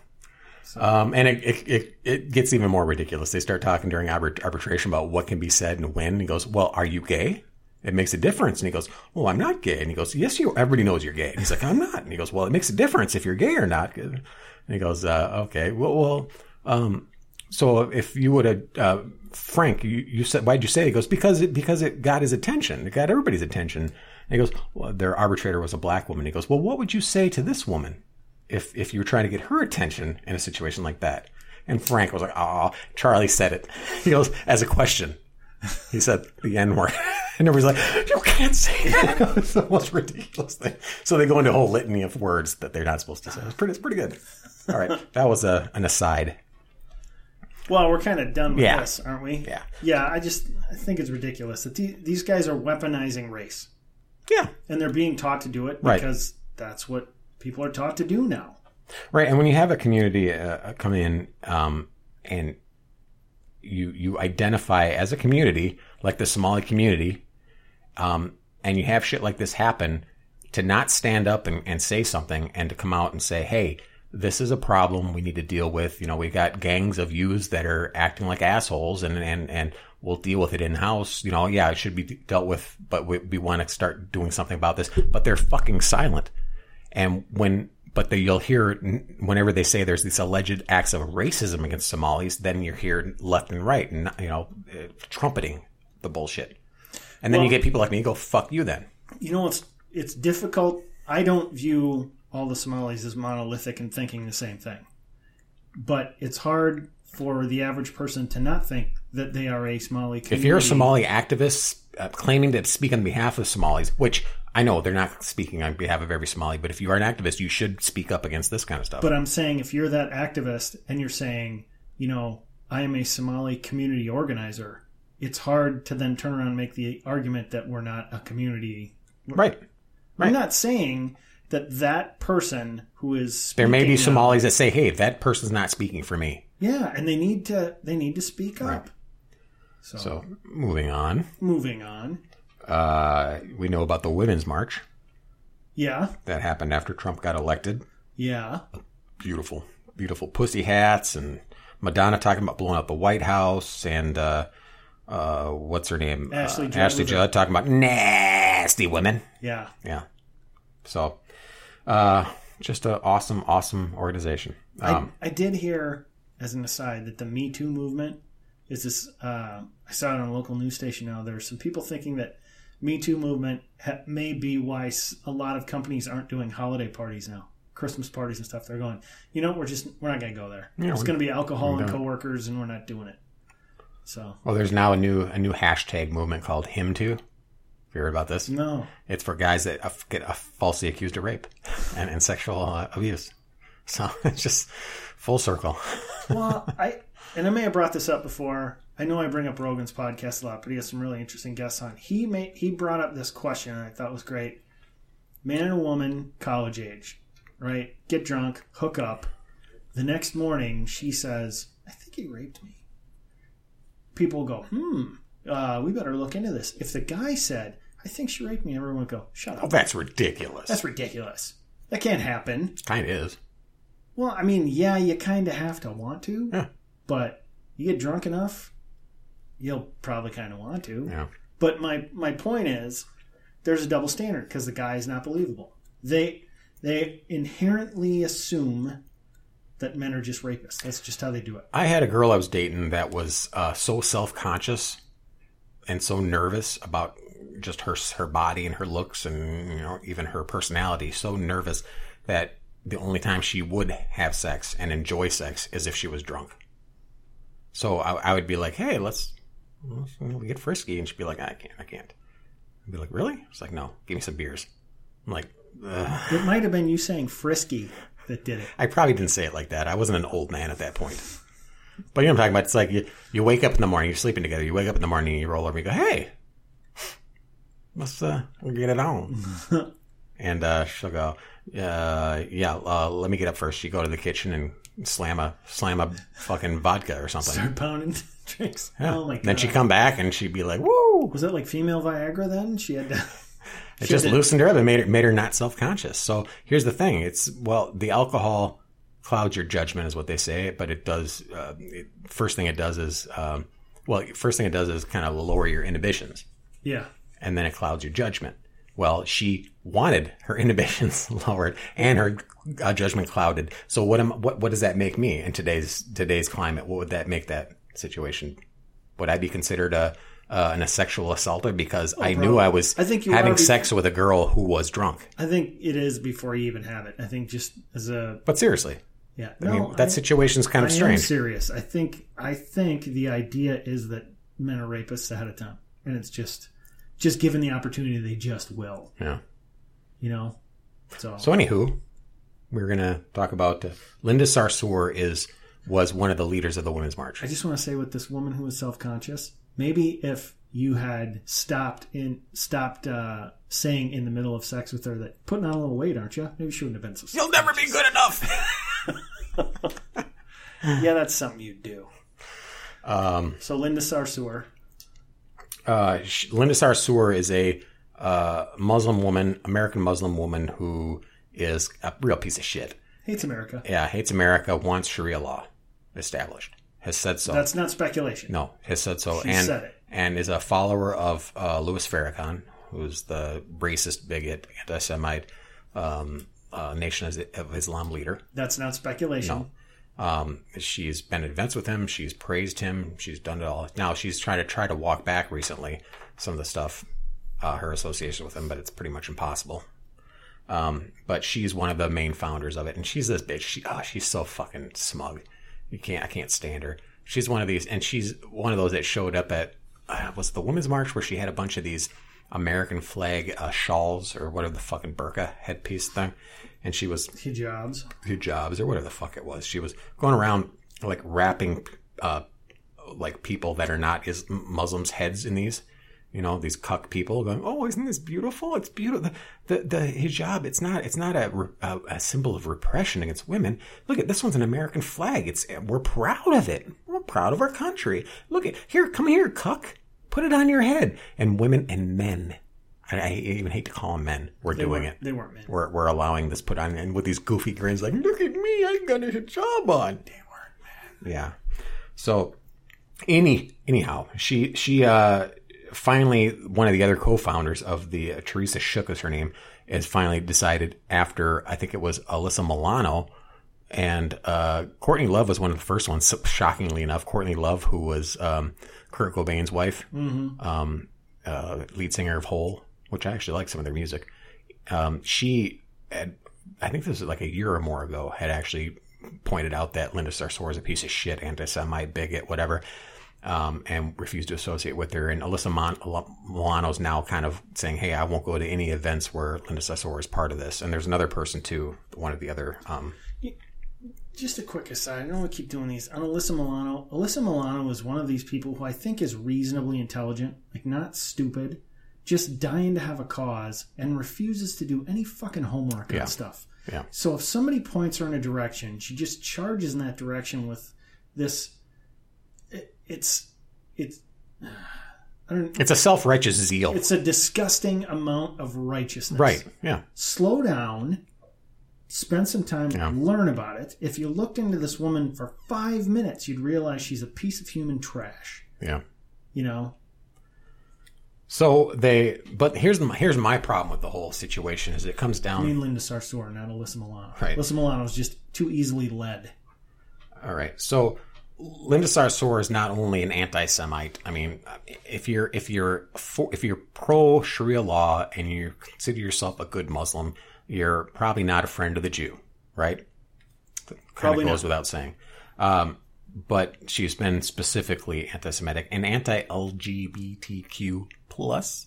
[0.77, 3.31] Um, and it, it, it, it gets even more ridiculous.
[3.33, 6.14] They start talking during arbit- arbitration about what can be said and when.
[6.14, 7.44] And he goes, Well, are you gay?
[7.85, 8.61] It makes a difference.
[8.61, 9.79] And he goes, Well, I'm not gay.
[9.81, 11.31] And he goes, Yes, you, everybody knows you're gay.
[11.31, 12.03] And he's like, I'm not.
[12.03, 13.96] And he goes, Well, it makes a difference if you're gay or not.
[13.96, 14.22] And
[14.68, 16.29] he goes, uh, Okay, well, well,
[16.64, 17.09] um,
[17.57, 18.99] so if you would have, uh,
[19.33, 20.83] Frank, you, you said, why'd you say?
[20.83, 20.87] it?
[20.88, 22.87] He goes, because it, because it got his attention.
[22.87, 23.85] It got everybody's attention.
[23.85, 23.92] And
[24.29, 26.27] he goes, well, their arbitrator was a black woman.
[26.27, 28.03] He goes, well, what would you say to this woman
[28.51, 31.31] if, if you were trying to get her attention in a situation like that?
[31.66, 33.66] And Frank was like, oh, Charlie said it.
[34.05, 35.16] He goes, as a question.
[35.90, 36.92] He said the N word.
[37.38, 39.21] And everybody's like, you can't say that.
[39.37, 40.75] it's the most ridiculous thing.
[41.05, 43.42] So they go into a whole litany of words that they're not supposed to say.
[43.45, 44.19] It's pretty, it's pretty good.
[44.71, 45.12] All right.
[45.12, 46.38] That was a, an aside.
[47.68, 48.81] Well, we're kind of done with Yeah.
[48.81, 49.37] this, aren't we?
[49.38, 49.62] Yeah.
[49.83, 53.68] Yeah, I just I think it's ridiculous that the, these guys are weaponizing race.
[54.31, 54.48] Yeah.
[54.68, 56.00] And they're being taught to do it Right.
[56.00, 58.57] because that's what people are taught to do now.
[59.11, 61.88] Right, and when you have a community uh, come in um,
[62.24, 62.55] and
[63.62, 67.26] you you identify as a community, like the Somali community,
[67.96, 70.05] um, and you have shit like this happen,
[70.52, 73.79] to not stand up and, and say something, and to come out and say, "Hey,
[74.20, 77.12] this is a problem we need to deal with." You know, we got gangs of
[77.12, 81.24] youths that are acting like assholes, and and and we'll deal with it in house.
[81.24, 84.31] You know, yeah, it should be dealt with, but we, we want to start doing
[84.31, 84.88] something about this.
[84.88, 86.31] But they're fucking silent.
[86.92, 88.74] And when, but you'll hear
[89.20, 93.50] whenever they say there's these alleged acts of racism against Somalis, then you hear left
[93.50, 95.64] and right, and you know, uh, trumpeting
[96.02, 96.59] the bullshit.
[97.22, 98.87] And then you get people like me go, "Fuck you," then.
[99.18, 100.83] You know, it's it's difficult.
[101.09, 104.87] I don't view all the Somalis as monolithic and thinking the same thing.
[105.77, 110.21] But it's hard for the average person to not think that they are a Somali
[110.21, 110.41] community.
[110.41, 114.62] If you're a Somali activist uh, claiming to speak on behalf of Somalis, which I
[114.62, 117.41] know they're not speaking on behalf of every Somali, but if you are an activist,
[117.41, 119.03] you should speak up against this kind of stuff.
[119.03, 121.65] But I'm saying if you're that activist and you're saying,
[121.99, 124.83] you know, I am a Somali community organizer,
[125.21, 128.97] it's hard to then turn around and make the argument that we're not a community.
[130.19, 130.29] right.
[130.29, 131.17] I'm not saying
[131.51, 135.71] that that person who is There may be Somalis that say, "Hey, that person's not
[135.71, 138.91] speaking for me." yeah, and they need to they need to speak up.
[139.83, 142.19] So, So, moving on, moving on,
[142.67, 144.81] uh, we know about the Women's March
[145.77, 147.85] yeah, that happened after Trump got elected.
[148.17, 148.61] yeah,
[149.19, 149.65] beautiful,
[149.97, 151.41] beautiful pussy hats and
[151.81, 154.47] Madonna talking about blowing up the White House and uh,
[155.07, 156.33] uh, what's her name?
[156.33, 157.05] Ashley uh, Judd Ashley?
[157.05, 159.23] Judd talking about nasty women.
[159.41, 159.69] yeah.
[159.85, 160.03] Yeah.
[160.85, 161.19] So,
[161.87, 162.25] uh,
[162.61, 164.55] just an awesome, awesome organization.
[164.81, 166.07] Um, I, I did hear,
[166.40, 168.20] as an aside, that the Me Too movement
[168.68, 169.09] is this.
[169.22, 171.22] Uh, I saw it on a local news station now.
[171.22, 172.38] There are some people thinking that
[172.81, 174.90] Me Too movement ha- may be why
[175.25, 178.66] a lot of companies aren't doing holiday parties now, Christmas parties and stuff.
[178.66, 180.70] They're going, you know, we're just we're not going to go there.
[180.79, 183.16] Yeah, it's going to be alcohol and coworkers, and we're not doing it.
[184.05, 187.18] So well, there's now a new a new hashtag movement called Him Too.
[187.88, 188.49] Have you heard about this?
[188.49, 191.46] no, It's for guys that get falsely accused of rape
[191.96, 193.31] and, and sexual uh, abuse.
[193.87, 194.68] So it's just
[195.16, 195.77] full circle.
[196.31, 197.01] well, I
[197.37, 198.79] and I may have brought this up before.
[198.99, 201.55] I know I bring up Rogan's podcast a lot, but he has some really interesting
[201.55, 201.96] guests on.
[201.96, 204.62] He made he brought up this question and I thought was great.
[205.44, 207.20] Man and a woman, college age,
[207.59, 207.94] right?
[208.09, 209.27] Get drunk, hook up.
[209.94, 212.77] The next morning, she says, "I think he raped me."
[214.14, 215.14] People go, "Hmm,
[215.49, 218.77] uh, we better look into this." If the guy said, "I think she raped me,"
[218.77, 219.65] everyone would go, "Shut up.
[219.65, 220.69] Oh, that's ridiculous.
[220.69, 221.55] That's ridiculous.
[221.91, 223.37] That can't happen." kind of is.
[224.17, 226.67] Well, I mean, yeah, you kind of have to want to, Yeah.
[227.07, 227.45] but
[227.77, 228.73] you get drunk enough,
[229.59, 231.07] you'll probably kind of want to.
[231.11, 231.27] Yeah.
[231.59, 233.05] But my my point is,
[233.65, 235.77] there's a double standard because the guy is not believable.
[236.03, 236.45] They
[236.83, 239.05] they inherently assume
[239.79, 240.83] that men are just rapists.
[240.83, 241.67] That's just how they do it.
[241.75, 244.97] I had a girl I was dating that was uh, so self conscious
[245.88, 247.18] and so nervous about
[247.61, 251.11] just her her body and her looks and you know even her personality.
[251.11, 251.83] So nervous
[252.27, 256.22] that the only time she would have sex and enjoy sex is if she was
[256.22, 256.51] drunk.
[257.72, 259.33] So I, I would be like, "Hey, let's,
[259.85, 262.12] let's you know, get frisky," and she'd be like, "I can't, I can't."
[262.87, 264.66] I'd be like, "Really?" It's like, "No, give me some beers."
[265.27, 265.49] I'm like,
[265.85, 266.33] Ugh.
[266.33, 267.90] It might have been you saying frisky
[268.29, 268.68] that did it.
[268.79, 269.88] I probably didn't say it like that.
[269.88, 271.20] I wasn't an old man at that point.
[272.15, 272.65] But you know what I'm talking about?
[272.65, 274.97] It's like you, you wake up in the morning, you're sleeping together, you wake up
[274.97, 276.31] in the morning, you roll over, and you go, hey,
[277.95, 279.37] let's uh, we'll get it on.
[280.39, 281.37] and uh, she'll go,
[281.79, 283.83] uh, yeah, uh, let me get up first.
[283.85, 287.55] You go to the kitchen and slam a slam a fucking vodka or something.
[287.55, 288.15] Start pounding
[288.47, 288.93] drinks.
[289.01, 289.17] Yeah.
[289.17, 289.45] Oh my god.
[289.45, 291.27] Then she'd come back and she'd be like, woo!
[291.33, 292.77] Was that like female Viagra then?
[292.79, 293.25] She had to.
[293.99, 296.19] It She just to- loosened her up and made her, made her not self conscious.
[296.19, 298.79] So here's the thing: it's well, the alcohol
[299.27, 301.43] clouds your judgment, is what they say, but it does.
[301.53, 303.65] Uh, it, first thing it does is, um,
[304.07, 306.45] well, first thing it does is kind of lower your inhibitions,
[306.85, 307.07] Yeah.
[307.41, 308.55] and then it clouds your judgment.
[308.95, 312.37] Well, she wanted her inhibitions lowered and her
[312.81, 313.73] uh, judgment clouded.
[313.89, 316.87] So what am what what does that make me in today's today's climate?
[316.87, 318.57] What would that make that situation?
[319.19, 320.15] Would I be considered a
[320.49, 322.59] uh, an, a sexual assaulter because I knew.
[322.59, 325.29] I was I think having sex with a girl who was drunk?
[325.37, 327.17] I think it is before you even have it.
[327.19, 328.99] I think just as a But seriously,
[329.37, 329.53] yeah.
[329.62, 331.20] I mean that situation's kind of I am strange.
[331.20, 331.70] serious.
[331.70, 334.27] I think I think the idea is that
[334.59, 336.68] men are rapists ahead of time, and it's just
[337.18, 339.12] just given the opportunity, they just will.
[339.20, 339.38] Yeah.
[340.20, 340.59] You know.
[341.18, 341.99] So, So anywho,
[342.70, 343.90] we're gonna talk about uh,
[344.22, 345.49] Linda Sarsour is
[345.87, 347.42] was one of the leaders of the Women's March.
[347.44, 350.94] I just want to say with this woman who was self conscious, maybe if you
[350.94, 355.64] had stopped in stopped uh, saying in the middle of sex with her that putting
[355.64, 356.51] on a little weight, aren't you?
[356.59, 357.27] Maybe she wouldn't have been so.
[357.38, 358.42] You'll never be good enough.
[361.03, 362.07] Yeah, that's something you'd do.
[363.03, 364.64] um, So Linda Sarsour,
[365.87, 367.83] uh, sh- Linda Sarsour is a
[368.19, 371.23] uh, Muslim woman, American Muslim woman who
[371.55, 372.95] is a real piece of shit.
[373.25, 373.83] hates America.
[373.88, 375.66] Yeah, hates America, wants Sharia law
[376.14, 377.53] established, has said so.
[377.53, 378.53] That's not speculation.
[378.53, 379.95] No, has said so, She and said it.
[380.11, 385.47] and is a follower of uh, Louis Farrakhan, who's the racist, bigot, anti-Semite,
[385.95, 388.41] um, uh, Nation of Islam leader.
[388.55, 389.59] That's not speculation.
[390.19, 390.25] No.
[390.25, 392.07] Um, she's been at events with him.
[392.07, 393.15] She's praised him.
[393.19, 393.89] She's done it all.
[393.97, 396.01] Now she's trying to try to walk back recently
[396.37, 397.05] some of the stuff,
[397.62, 399.85] uh, her association with him, but it's pretty much impossible.
[400.69, 403.61] Um, but she's one of the main founders of it, and she's this bitch.
[403.61, 405.43] She, oh, she's so fucking smug.
[405.91, 406.99] You can't, I can't stand her.
[407.25, 409.75] She's one of these, and she's one of those that showed up at
[410.09, 412.09] uh, was it the Women's March where she had a bunch of these
[412.53, 416.33] American flag uh, shawls or whatever the fucking burqa headpiece thing,
[416.85, 418.05] and she was Hijabs.
[418.27, 419.67] hijabs or whatever the fuck it was.
[419.67, 420.71] She was going around
[421.03, 421.87] like wrapping
[422.23, 422.43] uh,
[423.15, 425.83] like people that are not is Muslims heads in these.
[426.33, 428.75] You know these cuck people going, "Oh, isn't this beautiful?
[428.77, 429.31] It's beautiful."
[429.67, 433.49] The, the the hijab, it's not it's not a, a a symbol of repression against
[433.49, 433.81] women.
[434.07, 435.49] Look at this one's an American flag.
[435.49, 436.87] It's we're proud of it.
[437.07, 438.27] We're proud of our country.
[438.51, 439.95] Look at here, come here, cuck.
[440.37, 441.18] Put it on your head.
[441.38, 442.57] And women and men,
[443.11, 444.51] I, I even hate to call them men.
[444.62, 445.64] We're They doing it They weren't men.
[445.66, 448.85] we're, we're allowing this put on and with these goofy grins like look at me
[448.85, 450.77] i got a job on they weren't
[451.25, 451.53] man yeah
[452.16, 452.55] so
[453.29, 455.49] any anyhow she she uh
[455.92, 459.53] finally one of the other co-founders of the uh, teresa shook is her name
[459.88, 463.27] has finally decided after i think it was alyssa milano
[463.90, 467.85] and uh courtney love was one of the first ones so- shockingly enough courtney love
[467.85, 468.75] who was um
[469.16, 469.98] kurt cobain's wife
[470.61, 471.09] um
[471.44, 474.22] uh lead singer of hole which i actually like some of their music
[474.90, 476.35] um, she had,
[476.81, 478.96] I think this was like a year or more ago, had actually
[479.44, 482.83] pointed out that Linda Sarsour is a piece of shit, anti-Semite, bigot, whatever,
[483.42, 485.29] um, and refused to associate with her.
[485.29, 485.98] And Alyssa Mon-
[486.48, 490.18] Milano's now kind of saying, "Hey, I won't go to any events where Linda Sarsour
[490.20, 492.79] is part of this." And there's another person too, one of the other.
[492.87, 493.14] Um,
[494.37, 495.25] Just a quick aside.
[495.25, 496.09] I don't want to keep doing these.
[496.09, 499.99] On Alyssa Milano, Alyssa Milano is one of these people who I think is reasonably
[499.99, 501.81] intelligent, like not stupid,
[502.25, 506.22] just dying to have a cause and refuses to do any fucking homework Yeah.
[506.22, 506.66] on stuff.
[506.92, 507.05] Yeah.
[507.11, 510.92] So if somebody points her in a direction, she just charges in that direction with
[511.35, 511.70] this.
[512.70, 513.49] It, it's
[513.96, 514.20] it's.
[515.49, 515.81] I don't.
[515.81, 519.38] it's a self-righteous zeal, It's a disgusting amount of righteousness.
[519.38, 519.64] right?
[519.83, 521.27] Yeah, slow down,
[522.09, 523.11] spend some time, Yeah.
[523.14, 523.97] learn about it.
[524.01, 527.69] If you looked into this woman for five minutes, you'd realize she's a piece of
[527.69, 528.64] human trash.
[528.81, 529.01] yeah.
[529.55, 529.95] You know,
[531.49, 535.38] So they, but here's the, here's my problem with the whole situation is it comes
[535.40, 535.62] down.
[535.62, 537.33] I mean Linda Sarsour, not Alyssa Milano.
[537.40, 537.57] Right.
[537.57, 539.50] Alyssa Milano is just too easily led.
[540.44, 540.79] All right.
[540.81, 541.19] So
[541.59, 544.19] Linda Sarsour is not only an anti-Semite.
[544.27, 544.61] I mean,
[545.09, 549.65] if you're if you're for, if you're pro Sharia law and you consider yourself a
[549.65, 550.35] good Muslim,
[550.69, 552.38] you're probably not a friend of the Jew,
[552.75, 553.06] right?
[554.14, 554.69] Probably goes not.
[554.69, 555.14] without saying.
[555.58, 555.98] Um,
[556.48, 561.87] but she's been specifically anti-Semitic and anti-LGBTQ plus.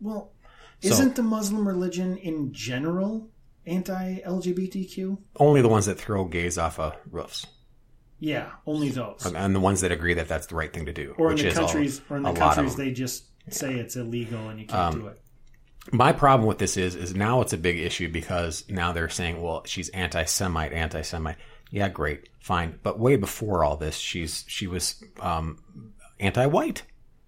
[0.00, 0.32] Well,
[0.82, 3.28] So- isn't the Muslim religion in general
[3.66, 5.18] anti-LGBTQ?
[5.36, 7.46] Only the ones that throw gays off of roofs.
[8.18, 9.26] Yeah, only those.
[9.34, 11.14] and the ones that agree that that's the right thing to do.
[11.18, 14.66] Or in the countries, or in the countries, they just say it's illegal and you
[14.66, 15.20] can't Um, do it.
[15.90, 19.42] My problem with this is, is now it's a big issue because now they're saying,
[19.42, 21.36] well, she's anti-Semite, anti-Semite.
[21.70, 22.78] Yeah, great, fine.
[22.82, 25.58] But way before all this, she's she was um,
[26.20, 26.82] anti-white,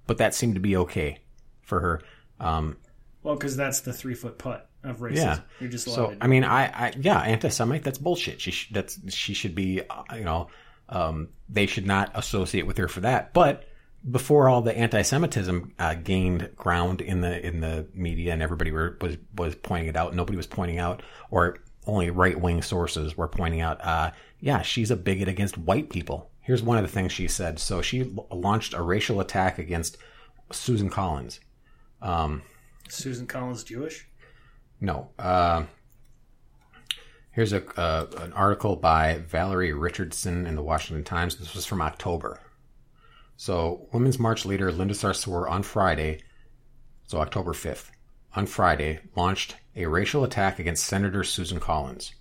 [0.06, 1.18] but that seemed to be okay
[1.62, 2.02] for her.
[2.38, 2.76] Um,
[3.22, 5.16] Well, because that's the three foot putt of racism.
[5.16, 5.38] yeah.
[5.60, 7.82] You're just So I mean, I, I yeah, anti-Semite.
[7.82, 8.40] That's bullshit.
[8.40, 9.80] She sh- that's she should be.
[9.88, 10.48] Uh, you know,
[10.90, 13.32] um, they should not associate with her for that.
[13.32, 13.66] But
[14.10, 18.98] before all the anti-Semitism uh, gained ground in the in the media and everybody were,
[19.00, 23.28] was was pointing it out, nobody was pointing out, or only right wing sources were
[23.28, 23.84] pointing out.
[23.84, 26.30] Uh, yeah, she's a bigot against white people.
[26.40, 27.58] Here's one of the things she said.
[27.58, 29.96] So she l- launched a racial attack against
[30.52, 31.40] Susan Collins.
[32.02, 32.42] Um,
[32.88, 34.06] Susan Collins Jewish?
[34.80, 35.08] no.
[35.18, 35.64] Uh,
[37.30, 41.36] here's a uh, an article by Valerie Richardson in the Washington Times.
[41.36, 42.40] This was from October.
[43.36, 46.20] So, Women's March leader Linda Sarsour on Friday,
[47.06, 47.90] so October 5th,
[48.36, 52.14] on Friday, launched a racial attack against Senator Susan Collins,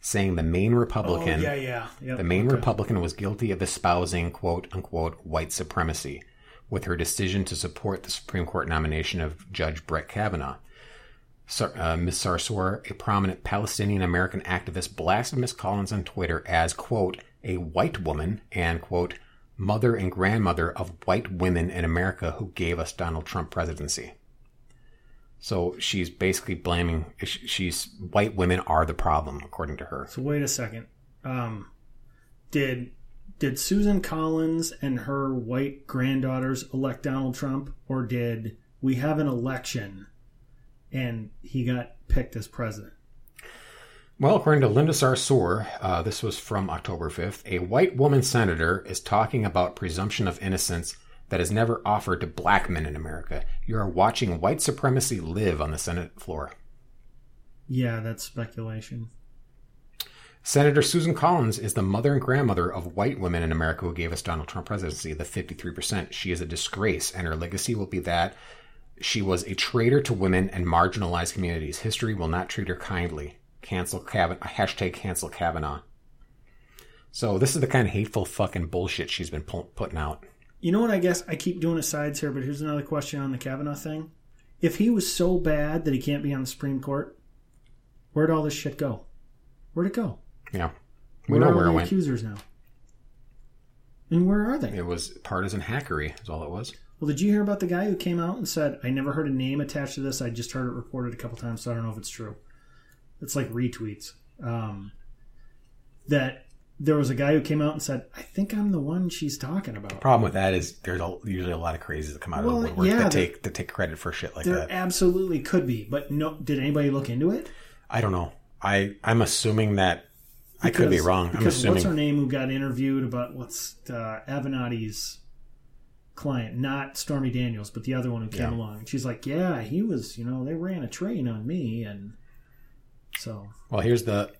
[0.00, 1.86] saying the Maine Republican oh, yeah, yeah.
[2.02, 2.18] Yep.
[2.18, 2.56] the Maine okay.
[2.56, 6.22] Republican was guilty of espousing quote unquote white supremacy
[6.68, 10.56] with her decision to support the Supreme Court nomination of Judge Brett Kavanaugh.
[11.46, 12.18] Sar- uh, Ms.
[12.18, 15.52] Sarsour, a prominent Palestinian American activist, blasted Ms.
[15.52, 19.14] Collins on Twitter as quote a white woman and quote
[19.56, 24.14] mother and grandmother of white women in America who gave us Donald Trump presidency.
[25.38, 27.06] So she's basically blaming.
[27.22, 30.06] She's white women are the problem, according to her.
[30.10, 30.86] So wait a second.
[31.24, 31.70] Um,
[32.50, 32.92] did
[33.38, 39.26] did Susan Collins and her white granddaughters elect Donald Trump, or did we have an
[39.26, 40.06] election
[40.90, 42.94] and he got picked as president?
[44.18, 48.82] Well, according to Linda Sarsour, uh, this was from October 5th, a white woman senator
[48.88, 50.96] is talking about presumption of innocence
[51.28, 53.44] that is never offered to black men in America.
[53.66, 56.52] You are watching white supremacy live on the Senate floor.
[57.68, 59.10] Yeah, that's speculation.
[60.42, 64.14] Senator Susan Collins is the mother and grandmother of white women in America who gave
[64.14, 66.12] us Donald Trump presidency, the 53%.
[66.12, 68.34] She is a disgrace, and her legacy will be that
[68.98, 71.80] she was a traitor to women and marginalized communities.
[71.80, 73.36] History will not treat her kindly.
[73.66, 75.80] Cancel Kavanaugh, hashtag cancel Kavanaugh.
[77.10, 80.24] So this is the kind of hateful fucking bullshit she's been pu- putting out.
[80.60, 80.92] You know what?
[80.92, 84.12] I guess I keep doing asides here, but here's another question on the Kavanaugh thing.
[84.60, 87.18] If he was so bad that he can't be on the Supreme Court,
[88.12, 89.02] where'd all this shit go?
[89.72, 90.20] Where'd it go?
[90.52, 90.70] Yeah,
[91.28, 91.86] we Where know where the it went.
[91.88, 92.36] accusers now?
[94.10, 94.76] And where are they?
[94.78, 96.72] It was partisan hackery, is all it was.
[97.00, 99.26] Well, did you hear about the guy who came out and said, I never heard
[99.26, 100.22] a name attached to this.
[100.22, 102.36] I just heard it reported a couple times, so I don't know if it's true.
[103.22, 104.12] It's like retweets.
[104.42, 104.92] Um,
[106.08, 106.44] that
[106.78, 109.38] there was a guy who came out and said, I think I'm the one she's
[109.38, 109.88] talking about.
[109.90, 112.44] The Problem with that is there's a, usually a lot of crazies that come out
[112.44, 114.70] Well, of the woodwork yeah, that take that take credit for shit like There that.
[114.70, 116.34] absolutely could be, but no.
[116.34, 117.48] Did anybody look into it?
[117.88, 118.32] I don't know.
[118.60, 120.04] I I'm assuming that
[120.62, 121.26] I could be Because- wrong.
[121.30, 125.18] I'm Because what's her name who got interviewed about what's uh, Avenatti's
[126.14, 128.56] client, not Stormy Daniels, but the other one who came Yeah.
[128.56, 128.78] along.
[128.78, 130.16] And she's like, "Yeah, he was.
[130.18, 132.14] You know, they ran a train on me, and
[133.18, 134.32] so well here's the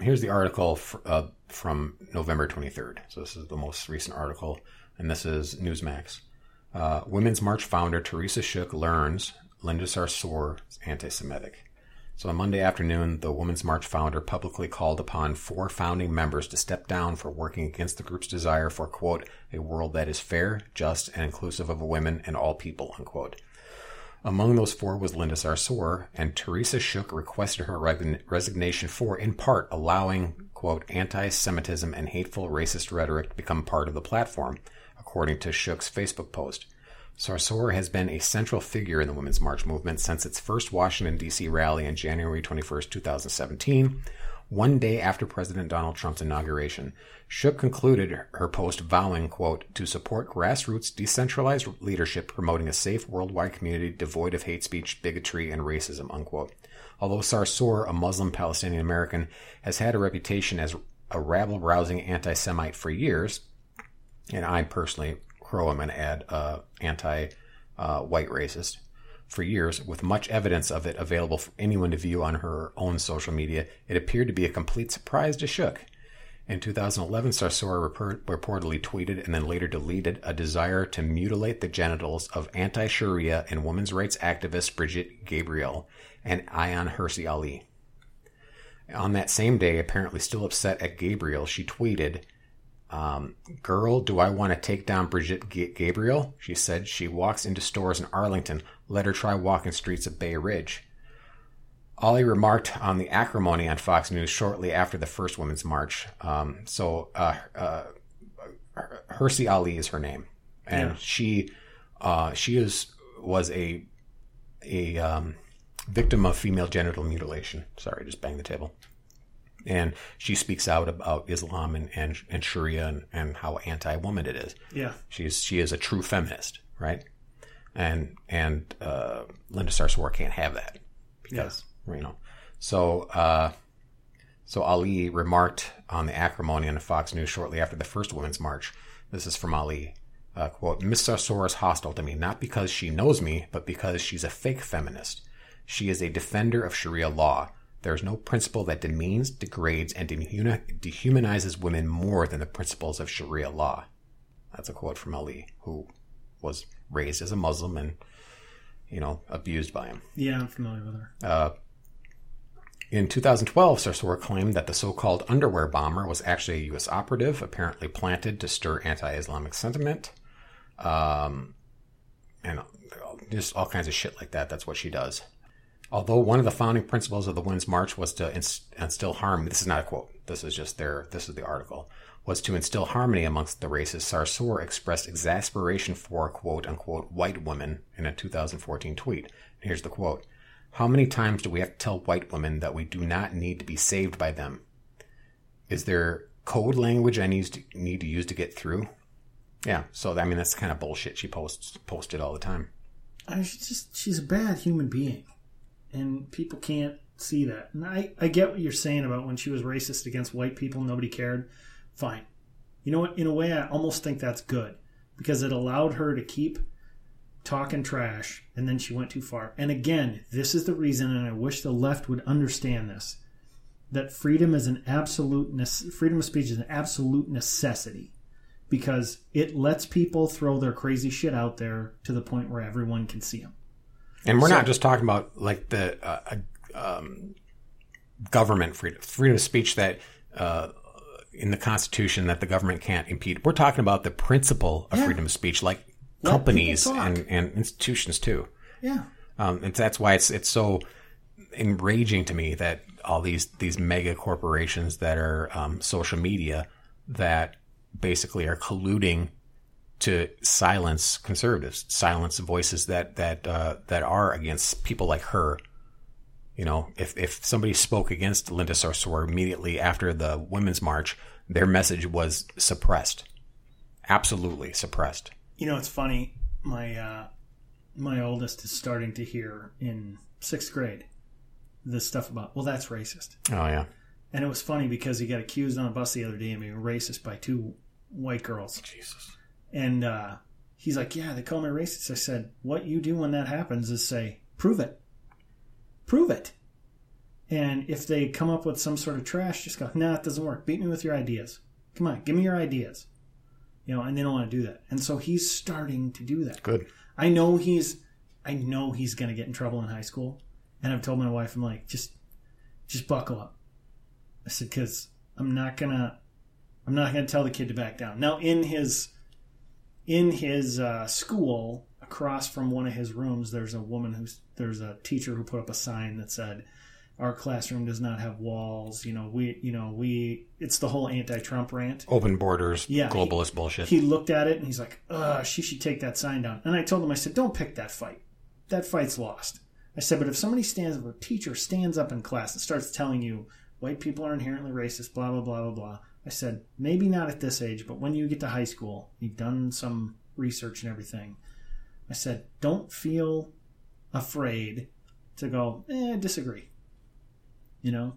[0.00, 2.98] here's the article uh, from November 23rd.
[3.08, 4.60] So this is the most recent article,
[4.98, 6.20] and this is Newsmax.
[6.74, 9.32] Uh, Women's March founder Teresa Shook learns
[9.62, 11.64] Linda Sarsour is anti-Semitic.
[12.16, 16.56] So on Monday afternoon, the Women's March founder publicly called upon four founding members to
[16.56, 20.60] step down for working against the group's desire for, quote, a world that is fair,
[20.74, 23.40] just, and inclusive of women and all people, unquote.
[24.26, 29.68] Among those four was Linda Sarsour, and Teresa Shook requested her resignation for, in part,
[29.70, 34.56] allowing, quote, anti Semitism and hateful racist rhetoric to become part of the platform,
[34.98, 36.64] according to Shook's Facebook post.
[37.18, 41.18] Sarsour has been a central figure in the Women's March movement since its first Washington,
[41.18, 41.46] D.C.
[41.48, 44.02] rally on January 21, 2017,
[44.48, 46.92] one day after President Donald Trump's inauguration.
[47.26, 53.54] Shook concluded her post vowing, quote, to support grassroots decentralized leadership promoting a safe worldwide
[53.54, 56.52] community devoid of hate speech, bigotry, and racism, unquote.
[57.00, 59.28] Although Sarsour, a Muslim Palestinian American,
[59.62, 60.76] has had a reputation as
[61.10, 63.40] a rabble rousing anti Semite for years,
[64.32, 67.28] and I personally, Crow, I'm going to add uh, anti
[67.76, 68.78] uh, white racist
[69.34, 72.98] for years, with much evidence of it available for anyone to view on her own
[72.98, 75.84] social media, it appeared to be a complete surprise to Shook.
[76.46, 81.68] In 2011, Sarsour report, reportedly tweeted and then later deleted a desire to mutilate the
[81.68, 85.88] genitals of anti Sharia and women's rights activist Brigitte Gabriel
[86.22, 87.62] and Ayaan Hirsi Ali.
[88.94, 92.24] On that same day, apparently still upset at Gabriel, she tweeted,
[92.90, 96.34] Um, Girl, do I want to take down Brigitte G- Gabriel?
[96.38, 98.62] She said she walks into stores in Arlington.
[98.88, 100.84] Let her try walking streets of Bay Ridge.
[101.98, 106.06] Ali remarked on the acrimony on Fox News shortly after the first Women's March.
[106.20, 107.84] Um, so, uh, uh,
[109.12, 110.26] Hirsi Ali is her name,
[110.66, 110.96] and Yeah.
[110.98, 111.50] she,
[112.00, 112.86] uh, she is
[113.20, 113.86] was a
[114.66, 115.36] a um,
[115.88, 117.64] victim of female genital mutilation.
[117.76, 118.74] Sorry, just bang the table.
[119.66, 124.36] And she speaks out about Islam and, and, and Sharia and, and how anti-woman it
[124.36, 124.54] is.
[124.74, 124.92] Yeah.
[125.08, 127.04] She's she is a true feminist, right?
[127.74, 130.78] And and uh, Linda Sarsour can't have that
[131.22, 132.16] because you know.
[132.58, 133.52] So uh,
[134.44, 138.72] so Ali remarked on the acrimony on Fox News shortly after the first Women's March.
[139.10, 139.94] This is from Ali.
[140.36, 144.00] Uh, quote, Miss Sarsour is hostile to me, not because she knows me, but because
[144.00, 145.22] she's a fake feminist.
[145.64, 147.50] She is a defender of Sharia law.
[147.82, 153.10] There is no principle that demeans, degrades, and dehumanizes women more than the principles of
[153.10, 153.84] Sharia law.
[154.54, 155.86] That's a quote from Ali, who
[156.42, 157.96] was raised as a Muslim and,
[158.88, 160.02] you know, abused by him.
[160.14, 161.10] Yeah, I'm familiar with her.
[161.22, 161.50] Uh,
[162.90, 166.86] in 2012, Sarsour claimed that the so-called underwear bomber was actually a U.S.
[166.86, 170.12] operative, apparently planted to stir anti-Islamic sentiment,
[170.78, 171.54] um,
[172.44, 172.60] and
[173.30, 174.48] just all kinds of shit like that.
[174.48, 175.22] That's what she does.
[175.90, 179.46] Although one of the founding principles of the Women's March was to inst- instill harm,
[179.46, 180.10] this is not a quote.
[180.26, 181.08] This is just their.
[181.10, 181.90] This is the article.
[182.26, 184.02] Was to instill harmony amongst the races.
[184.04, 189.30] Sarsour expressed exasperation for quote unquote white women in a 2014 tweet.
[189.60, 190.26] Here's the quote.
[190.72, 193.58] How many times do we have to tell white women that we do not need
[193.60, 194.62] to be saved by them?
[195.68, 198.88] Is there code language I need to, need to use to get through?
[199.64, 202.70] Yeah, so I mean that's kind of bullshit she posts posted all the time.
[203.26, 205.24] I mean, she's just she's a bad human being,
[205.92, 207.70] and people can't see that.
[207.72, 210.82] And I I get what you're saying about when she was racist against white people,
[210.82, 211.48] nobody cared.
[211.94, 212.22] Fine,
[212.82, 213.18] you know what?
[213.18, 214.76] In a way, I almost think that's good
[215.16, 216.58] because it allowed her to keep
[217.44, 219.52] talking trash, and then she went too far.
[219.58, 223.18] And again, this is the reason, and I wish the left would understand this:
[223.92, 228.12] that freedom is an absolute nece- freedom of speech is an absolute necessity
[228.68, 233.06] because it lets people throw their crazy shit out there to the point where everyone
[233.06, 233.52] can see them.
[234.26, 236.20] And we're So- not just talking about like the uh,
[236.74, 237.34] uh, um,
[238.30, 240.00] government freedom, freedom of speech that
[240.34, 240.68] uh,
[241.36, 243.44] in the Constitution that the government can't impede.
[243.44, 245.04] We're talking about the principle of Yeah.
[245.06, 245.84] freedom of speech, like
[246.22, 248.48] Let companies and, and institutions too.
[248.80, 249.04] Yeah.
[249.38, 250.80] Um, and that's why it's it's so
[251.52, 256.66] enraging to me that all these these mega corporations that are um, social media
[257.08, 257.56] that
[257.98, 259.28] basically are colluding
[260.00, 265.58] to silence conservatives, silence voices that that uh, that are against people like her.
[266.56, 271.66] You know, if if somebody spoke against Linda Sarsour immediately after the women's march, their
[271.66, 273.24] message was suppressed,
[274.08, 275.30] absolutely suppressed.
[275.56, 276.34] You know, it's funny.
[276.62, 277.26] My uh,
[277.96, 281.06] my oldest is starting to hear in sixth grade
[281.84, 283.36] this stuff about well, that's racist.
[283.50, 283.86] Oh yeah,
[284.32, 286.60] And it was funny because he got accused on a bus the other day of
[286.60, 287.74] being racist by two
[288.10, 288.80] white girls.
[288.80, 289.36] Jesus.
[289.72, 290.36] And uh,
[290.76, 293.90] he's like, "Yeah, they call me racist." I said, "What you do when that happens
[293.90, 295.00] is say, prove it,
[296.06, 296.52] prove it."
[297.50, 300.44] And if they come up with some sort of trash, just go, "Nah, it doesn't
[300.44, 300.66] work.
[300.66, 301.60] Beat me with your ideas.
[301.94, 303.06] Come on, give me your ideas."
[303.86, 304.82] You know, and they don't want to do that.
[304.90, 306.62] And so he's starting to do that.
[306.62, 306.86] Good.
[307.18, 307.98] I know he's,
[308.44, 310.40] I know he's going to get in trouble in high school.
[310.82, 312.12] And I've told my wife, I'm like, just,
[312.88, 313.58] just buckle up.
[314.46, 316.18] I said, because I'm not gonna,
[316.86, 318.20] I'm not gonna tell the kid to back down.
[318.20, 319.08] Now, in his,
[320.06, 324.80] in his uh, school, across from one of his rooms, there's a woman who's, there's
[324.80, 326.64] a teacher who put up a sign that said,
[327.18, 331.08] "Our classroom does not have walls." You know, we, you know, we, it's the whole
[331.08, 332.04] anti-Trump rant.
[332.06, 333.88] Open borders, Yeah, he- globalist bullshit.
[333.88, 336.76] He looked at it and he's like, "Ugh, she should take that sign down." And
[336.76, 338.22] I told him, I said, "Don't pick that fight.
[338.68, 339.58] That fight's lost."
[339.96, 342.92] I said, "But if somebody stands up, a teacher stands up in class and starts
[342.92, 343.46] telling you
[343.80, 347.40] white people are inherently racist, blah blah blah blah blah," I said, "Maybe not at
[347.40, 351.38] this age, but when you get to high school, you've done some research and everything."
[352.08, 353.52] I said, "Don't feel
[354.12, 354.88] afraid
[355.36, 356.68] to go, eh, disagree."
[357.82, 358.16] You know.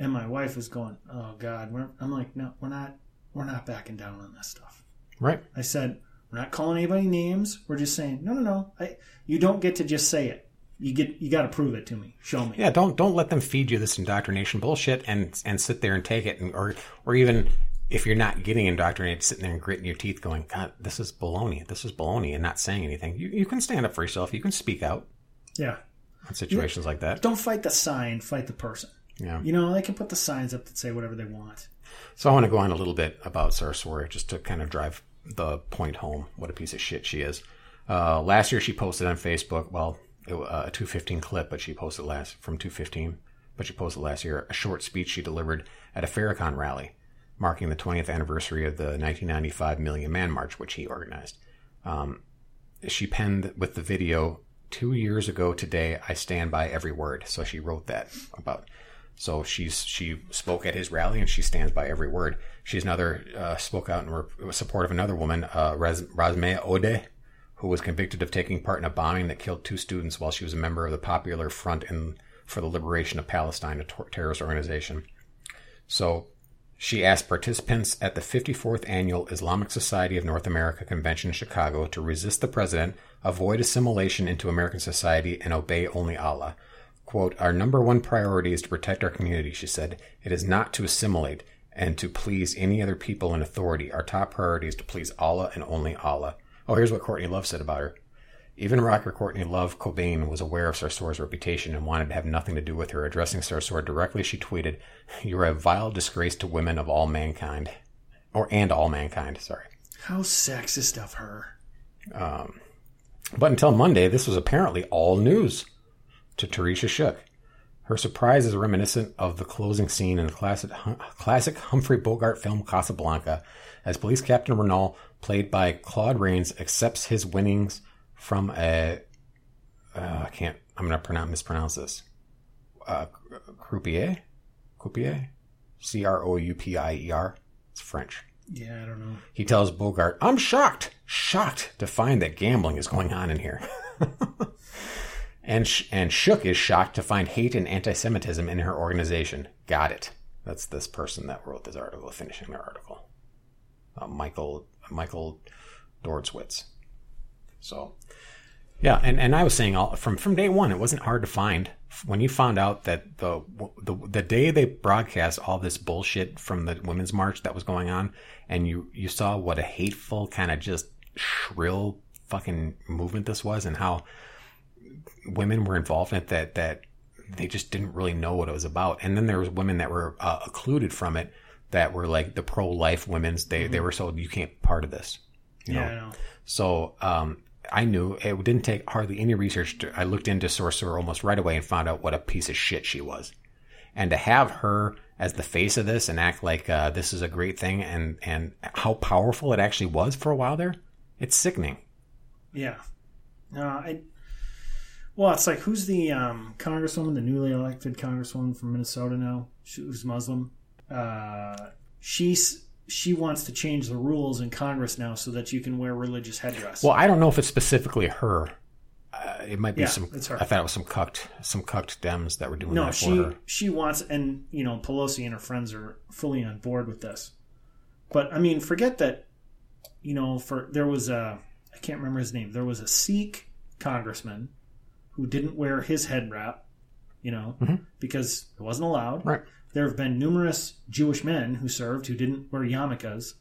[0.00, 2.96] And my wife was going, "Oh God," we're, I'm like, "No, we're not.
[3.34, 4.84] We're not backing down on this stuff."
[5.20, 5.42] right.
[5.56, 6.00] I said,
[6.30, 7.60] we're not calling anybody names.
[7.66, 8.72] We're just saying, no, no, no.
[8.78, 8.96] I,
[9.26, 10.48] you don't get to just say it.
[10.78, 12.16] You get, you got to prove it to me.
[12.22, 12.54] Show me.
[12.56, 16.04] Yeah, don't don't let them feed you this indoctrination bullshit and and sit there and
[16.04, 17.48] take it, and, or or even
[17.90, 21.12] if you're not getting indoctrinated, sitting there and gritting your teeth, going, God, this is
[21.12, 21.66] baloney.
[21.66, 23.16] This is baloney, and not saying anything.
[23.18, 24.34] You you can stand up for yourself.
[24.34, 25.06] You can speak out
[25.56, 25.76] Yeah.
[26.28, 27.22] on situations like that.
[27.22, 28.20] Don't fight the sign.
[28.20, 28.90] Fight the person.
[29.18, 29.40] Yeah.
[29.42, 31.68] You know, they can put the signs up that say whatever they want.
[32.14, 34.70] So I want to go on a little bit about Sarsour just to kind of
[34.70, 36.26] drive the point home.
[36.36, 37.42] What a piece of shit she is.
[37.88, 41.72] Uh, last year she posted on Facebook, well, it, uh, a 215 clip, but she
[41.74, 43.18] posted last from 215,
[43.56, 46.92] but she posted last year a short speech she delivered at a Farrakhan rally,
[47.38, 51.36] marking the 20th anniversary of the 1995 Million Man March, which he organized.
[51.84, 52.22] Um,
[52.86, 55.98] she penned with the video two years ago today.
[56.08, 57.24] I stand by every word.
[57.26, 58.68] So she wrote that about.
[59.16, 62.36] So she's she spoke at his rally and she stands by every word.
[62.62, 67.02] She's another uh, spoke out in support of another woman, uh, Rasmea Odeh,
[67.56, 70.44] who was convicted of taking part in a bombing that killed two students while she
[70.44, 72.16] was a member of the Popular Front in,
[72.46, 75.04] for the Liberation of Palestine, a ter- terrorist organization.
[75.88, 76.28] So
[76.80, 81.88] she asked participants at the 54th Annual Islamic Society of North America Convention in Chicago
[81.88, 86.54] to resist the president, avoid assimilation into American society, and obey only Allah.
[87.04, 90.00] Quote, Our number one priority is to protect our community, she said.
[90.22, 93.90] It is not to assimilate and to please any other people in authority.
[93.90, 96.36] Our top priority is to please Allah and only Allah.
[96.68, 97.94] Oh, here's what Courtney Love said about her.
[98.60, 102.56] Even rocker Courtney Love Cobain was aware of Sarsour's reputation and wanted to have nothing
[102.56, 103.06] to do with her.
[103.06, 104.78] Addressing Sarsour directly, she tweeted,
[105.22, 107.70] "You're a vile disgrace to women of all mankind,
[108.34, 109.66] or and all mankind." Sorry.
[110.02, 111.56] How sexist of her.
[112.12, 112.60] Um,
[113.36, 115.64] but until Monday, this was apparently all news
[116.36, 117.18] to Teresa Shook.
[117.84, 120.72] Her surprise is reminiscent of the closing scene in the classic,
[121.16, 123.44] classic Humphrey Bogart film Casablanca,
[123.84, 127.82] as police captain Renault, played by Claude Rains, accepts his winnings
[128.18, 129.00] from a
[129.94, 132.02] uh, I can't I'm gonna pronounce mispronounce this
[132.86, 133.06] uh,
[133.58, 134.18] croupier
[134.78, 135.28] croupier
[135.80, 137.36] C R O U P I E R
[137.72, 138.24] it's French.
[138.50, 139.16] Yeah, I don't know.
[139.32, 143.60] He tells Bogart, "I'm shocked, shocked to find that gambling is going on in here."
[145.44, 149.48] and Sh- and Shook is shocked to find hate and anti-Semitism in her organization.
[149.66, 150.10] Got it.
[150.44, 153.08] That's this person that wrote this article, finishing their article.
[153.96, 155.40] Uh, Michael Michael
[156.02, 156.64] Dorstewitz.
[157.60, 157.94] So,
[158.80, 161.28] yeah, and, and I was saying all from from day one, it wasn't hard to
[161.28, 161.70] find
[162.06, 163.42] when you found out that the
[163.82, 167.90] the the day they broadcast all this bullshit from the women's march that was going
[167.90, 168.12] on,
[168.48, 173.66] and you you saw what a hateful kind of just shrill fucking movement this was,
[173.66, 174.04] and how
[175.26, 176.82] women were involved in it that that
[177.36, 179.90] they just didn't really know what it was about, and then there was women that
[179.90, 181.32] were uh, occluded from it
[181.70, 183.46] that were like the pro life women's.
[183.46, 183.72] They mm-hmm.
[183.72, 185.18] they were told you can't part of this.
[185.66, 185.90] You yeah, know?
[185.90, 186.12] I know.
[186.44, 189.78] So um, I knew it didn't take hardly any research.
[189.78, 192.56] To, I looked into Sarsour almost right away and found out what a piece of
[192.56, 193.32] shit she was.
[193.94, 197.22] And to have her as the face of this and act like uh, this is
[197.22, 200.76] a great thing and and how powerful it actually was for a while there,
[201.18, 201.78] it's sickening.
[202.52, 202.76] Yeah.
[203.50, 204.00] No, I.
[205.16, 210.04] Well, it's like who's the um, congresswoman, the newly elected congresswoman from Minnesota now, who's
[210.04, 210.52] Muslim.
[210.88, 211.56] Uh,
[211.98, 215.94] she's she wants to change the rules in Congress now so that you can wear
[215.94, 216.82] religious headdress.
[216.82, 218.50] Well, I don't know if it's specifically her.
[219.12, 220.08] Uh, it might be Yeah, some.
[220.12, 223.04] I thought it was some cucked, some cucked Dems that were doing no, that for
[223.04, 223.34] she her.
[223.46, 227.32] she wants, and you know Pelosi and her friends are fully on board with this.
[228.10, 229.24] But I mean, forget that.
[230.02, 231.38] You know, for there was a
[231.74, 232.52] I can't remember his name.
[232.52, 234.48] There was a Sikh congressman
[235.12, 236.64] who didn't wear his head wrap.
[237.20, 237.56] You know,
[237.98, 239.20] because it wasn't allowed.
[239.20, 239.28] Mm-hmm.
[239.28, 239.40] Right.
[239.74, 243.34] There have been numerous Jewish men who served who didn't wear yarmulkes.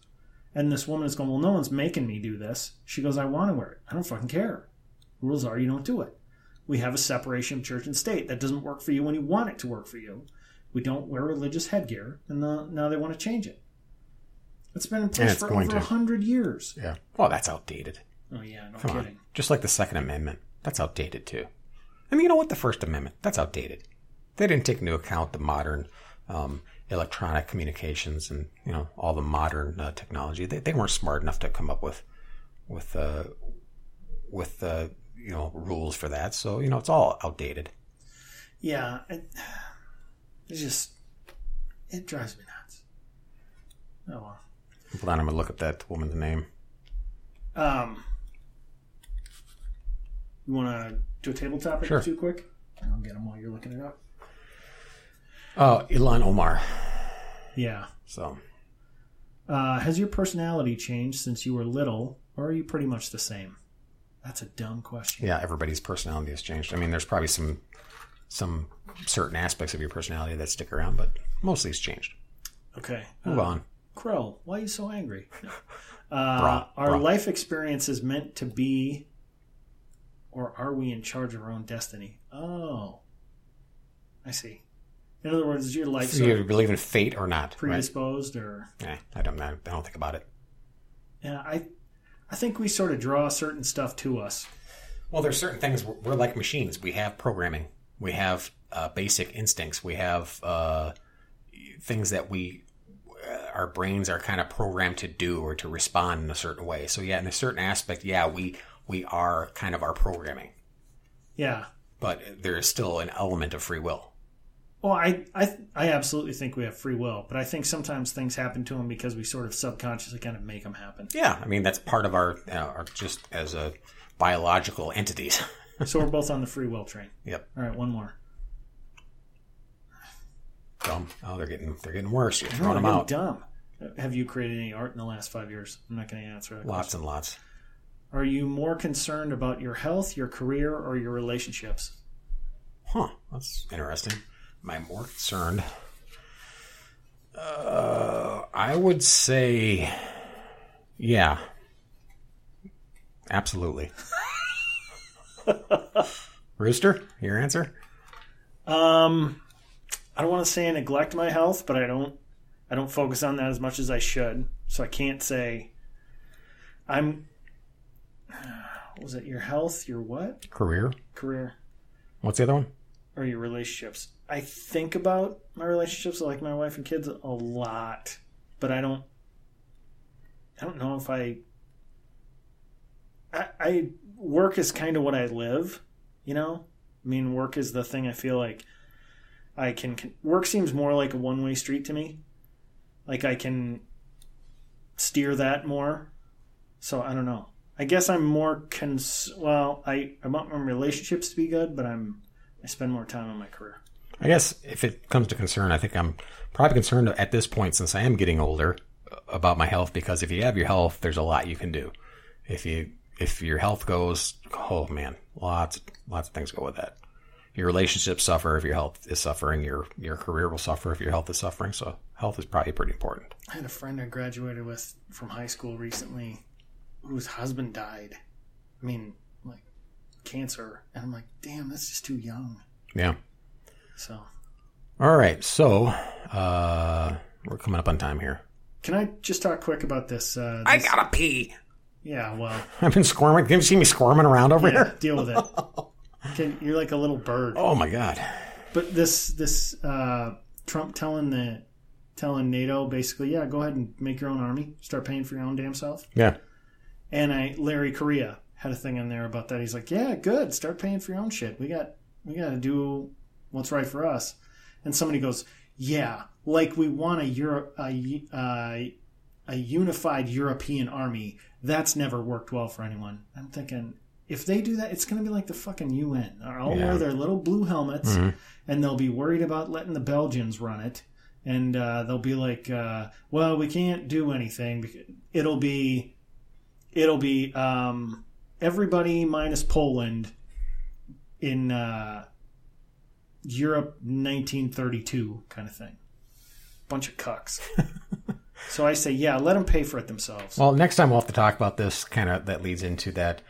[0.54, 2.74] And this woman is going, Well, no one's making me do this.
[2.84, 3.82] She goes, I want to wear it.
[3.88, 4.68] I don't fucking care.
[5.22, 6.18] Rules are you don't do it.
[6.68, 8.28] We have a separation of church and state.
[8.28, 10.24] That doesn't work for you when you want it to work for you.
[10.74, 13.62] We don't wear religious headgear, and the, now they want to change it.
[14.76, 16.78] It's been in place for over a hundred years.
[16.78, 16.96] Yeah.
[17.16, 18.00] Well, that's outdated.
[18.36, 19.14] Oh yeah, no Come kidding.
[19.14, 19.20] on.
[19.34, 21.46] Just like the Second Amendment, that's outdated too.
[22.12, 22.50] I mean, you know what?
[22.50, 23.84] The First Amendment, that's outdated.
[24.36, 25.88] They didn't take into account the modern
[26.30, 30.46] um, electronic communications and you know all the modern uh, technology.
[30.46, 32.04] They, they weren't smart enough to come up with
[32.68, 33.26] with uh,
[34.30, 36.34] with uh, you know rules for that.
[36.34, 37.70] So you know it's all outdated.
[38.60, 39.30] Yeah, it,
[40.50, 40.92] it's just
[41.90, 42.82] it drives me nuts.
[44.10, 44.40] Oh well.
[45.00, 46.46] Hold on, I'm gonna look up that woman's name.
[47.56, 48.04] Um,
[50.46, 52.02] you want to do a table topic Sure.
[52.02, 52.46] two quick?
[52.84, 53.98] I'll get them while you're looking it up.
[55.58, 56.62] Oh, Ilhan Omar.
[57.56, 57.86] Yeah.
[58.06, 58.38] So
[59.50, 63.20] Uh, has your personality changed since you were little, or are you pretty much the
[63.20, 63.56] same?
[64.24, 65.26] That's a dumb question.
[65.26, 66.74] yeah, everybody's personality has changed.
[66.74, 67.62] I mean, there's probably some
[68.30, 68.68] some
[69.06, 72.14] certain aspects of your personality that stick around, but mostly it's changed.
[72.78, 73.06] Okay.
[73.24, 73.64] Move Uh, on.
[73.96, 75.30] Crow, why are you so angry?
[76.10, 76.98] Uh, Bra, are bra.
[77.00, 79.08] life experiences meant to be,
[80.32, 82.18] or are we in charge of our own destiny?
[82.32, 83.00] Oh,
[84.26, 84.62] I see.
[85.28, 87.52] In other words, is your life Do you believe in fate or not?
[87.52, 87.58] Right?
[87.58, 89.40] predisposed, or Eh, I don't.
[89.42, 90.26] I don't think about it.
[91.22, 91.64] yeah, I,
[92.32, 94.48] I think we sort of draw certain stuff to us.
[95.12, 96.82] Well, there's certain things we're, we're like machines.
[96.82, 97.68] We have programming.
[98.00, 99.84] We have uh, basic instincts.
[99.84, 100.94] We have uh,
[101.82, 102.64] things that we
[103.30, 106.66] uh, our brains are kind of programmed to do or to respond in a certain
[106.66, 106.88] way.
[106.88, 108.56] So yeah, in a certain aspect, yeah, we
[108.88, 110.52] we are kind of our programming,
[111.36, 111.66] Yeah.
[112.00, 114.14] but there is still an element of free will.
[114.82, 118.36] Well, I, I, I absolutely think we have free will, but I think sometimes things
[118.36, 121.08] happen to them because we sort of subconsciously kind of make them happen.
[121.14, 123.74] Yeah, I mean that's part of our, uh, our just as a
[124.18, 125.42] biological entities.
[125.86, 127.06] So we're both on the free will train.
[127.24, 127.48] yep.
[127.56, 128.16] All right, one more.
[130.84, 131.08] Dumb.
[131.24, 132.42] Oh, they're getting they're getting worse.
[132.42, 133.08] You're throwing them out.
[133.08, 133.44] Dumb.
[134.00, 135.78] Have you created any art in the last five years?
[135.90, 136.66] I'm not going to answer that.
[136.66, 137.02] Lots question.
[137.02, 137.38] and lots.
[138.12, 141.92] Are you more concerned about your health, your career, or your relationships?
[142.88, 143.10] Huh.
[143.32, 144.14] That's interesting.
[144.68, 145.64] Am I more concerned?
[147.34, 149.90] Uh, I would say,
[150.98, 151.38] yeah.
[153.30, 153.94] Absolutely.
[156.58, 157.74] Rooster, your answer?
[158.66, 159.42] Um,
[160.18, 162.20] I don't want to say I neglect my health, but I don't.
[162.70, 164.50] I don't focus on that as much as I should.
[164.68, 165.72] So I can't say.
[166.90, 167.30] I'm.
[169.02, 169.88] Was it your health?
[169.88, 170.50] Your what?
[170.50, 170.92] Career.
[171.16, 171.54] Career
[172.20, 172.68] What's the other one?
[173.16, 174.10] or your relationships?
[174.30, 178.18] I think about my relationships, like my wife and kids, a lot,
[178.60, 179.04] but I don't.
[180.62, 181.38] I don't know if I.
[183.34, 185.82] I, I work is kind of what I live,
[186.26, 186.66] you know.
[187.06, 188.66] I mean, work is the thing I feel like
[189.56, 189.96] I can.
[190.24, 192.20] Work seems more like a one way street to me.
[193.08, 193.82] Like I can
[194.98, 196.12] steer that more.
[196.80, 197.50] So I don't know.
[197.80, 199.32] I guess I'm more cons.
[199.38, 202.24] Well, I I want my relationships to be good, but I'm
[202.64, 203.82] I spend more time on my career.
[204.20, 206.16] I guess if it comes to concern, I think I'm
[206.54, 208.78] probably concerned at this point since I am getting older
[209.28, 211.92] about my health because if you have your health, there's a lot you can do.
[212.48, 216.98] If you if your health goes, oh man, lots lots of things go with that.
[217.54, 219.64] Your relationships suffer if your health is suffering.
[219.64, 221.74] Your your career will suffer if your health is suffering.
[221.74, 223.34] So health is probably pretty important.
[223.50, 226.44] I had a friend I graduated with from high school recently
[227.02, 228.16] whose husband died.
[228.82, 229.14] I mean,
[229.44, 229.64] like
[230.24, 230.84] cancer.
[230.94, 232.62] And I'm like, damn, that's just too young.
[232.94, 233.16] Yeah.
[233.98, 234.20] So,
[235.00, 235.44] All right.
[235.44, 235.88] So
[236.32, 238.42] uh, we're coming up on time here.
[238.84, 240.38] can I just talk quick about this?
[240.38, 241.54] Uh, I gotta pee.
[242.04, 243.46] yeah, well, I've been squirming.
[243.48, 244.96] Can you see me squirming around over yeah, here?
[245.00, 245.46] deal with it.
[246.36, 247.56] Can, you're like a little bird.
[247.58, 248.24] Oh my god.
[248.74, 250.36] But this this uh,
[250.68, 251.64] Trump telling the
[252.16, 255.44] telling NATO basically, yeah, go ahead and make your own army, start paying for your
[255.44, 256.08] own damn self.
[256.14, 256.38] Yeah.
[257.12, 259.60] And I Larry Correia had a thing in there about that.
[259.60, 261.60] He's like, yeah, good, start paying for your own shit.
[261.60, 261.94] We got
[262.26, 263.12] we got to do
[263.52, 264.36] what's right for us.
[264.86, 265.46] And somebody goes,
[265.78, 268.96] yeah, like we want a Euro a, a,
[269.48, 271.38] a unified European army.
[271.64, 273.24] That's never worked well for anyone.
[273.36, 273.94] I'm thinking.
[274.28, 276.40] If they do that, it's going to be like the fucking UN.
[276.42, 276.86] They'll Yeah.
[276.88, 278.14] wear their little blue helmets,
[278.68, 281.04] and they'll be worried about letting the Belgians run it.
[281.46, 284.82] And uh, they'll be like, uh, "Well, we can't do anything.
[284.82, 286.16] because It'll be
[286.92, 288.26] it'll be um,
[288.60, 290.30] everybody minus Poland
[291.40, 292.26] in uh,
[293.48, 295.96] Europe 1932 kind of thing.
[296.90, 297.62] Bunch of cucks.
[298.70, 300.58] so I say, yeah, let them pay for it themselves.
[300.58, 302.04] Well, next time we'll have to talk about this.
[302.04, 303.42] Kind of that leads into that.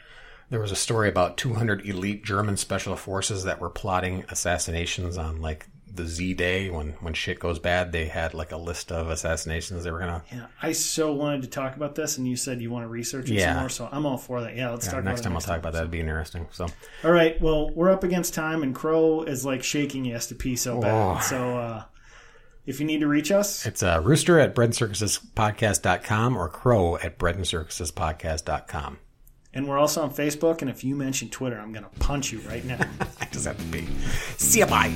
[0.49, 5.41] There was a story about 200 elite German special forces that were plotting assassinations on
[5.41, 5.67] like
[5.97, 7.91] the Z Day when when shit goes bad.
[7.91, 10.23] They had like a list of assassinations they were gonna.
[10.31, 13.29] yeah, I so wanted to talk about this, and you said you want to research
[13.29, 13.53] it Yeah.
[13.53, 13.69] some more.
[13.69, 14.55] So I'm all for that.
[14.55, 15.79] Yeah, let's Yeah, talk next about time it I'll talk about that.
[15.79, 16.47] It'd be interesting.
[16.51, 16.67] So
[17.03, 17.39] All right.
[17.41, 20.05] Well, we're up against time, and Crow is like shaking.
[20.05, 21.17] He has to pee so bad.
[21.17, 21.19] Oh.
[21.21, 21.83] So uh,
[22.65, 28.97] if you need to reach us, it's uh, rooster at breadandcircusespodcast.com or crow at breadandcircusespodcast.com.
[29.53, 30.61] and we're also on Facebook.
[30.61, 32.79] And if you mention Twitter, I'm going to punch you right now.
[33.21, 33.87] I just have to be.
[34.37, 34.93] See ya, bye.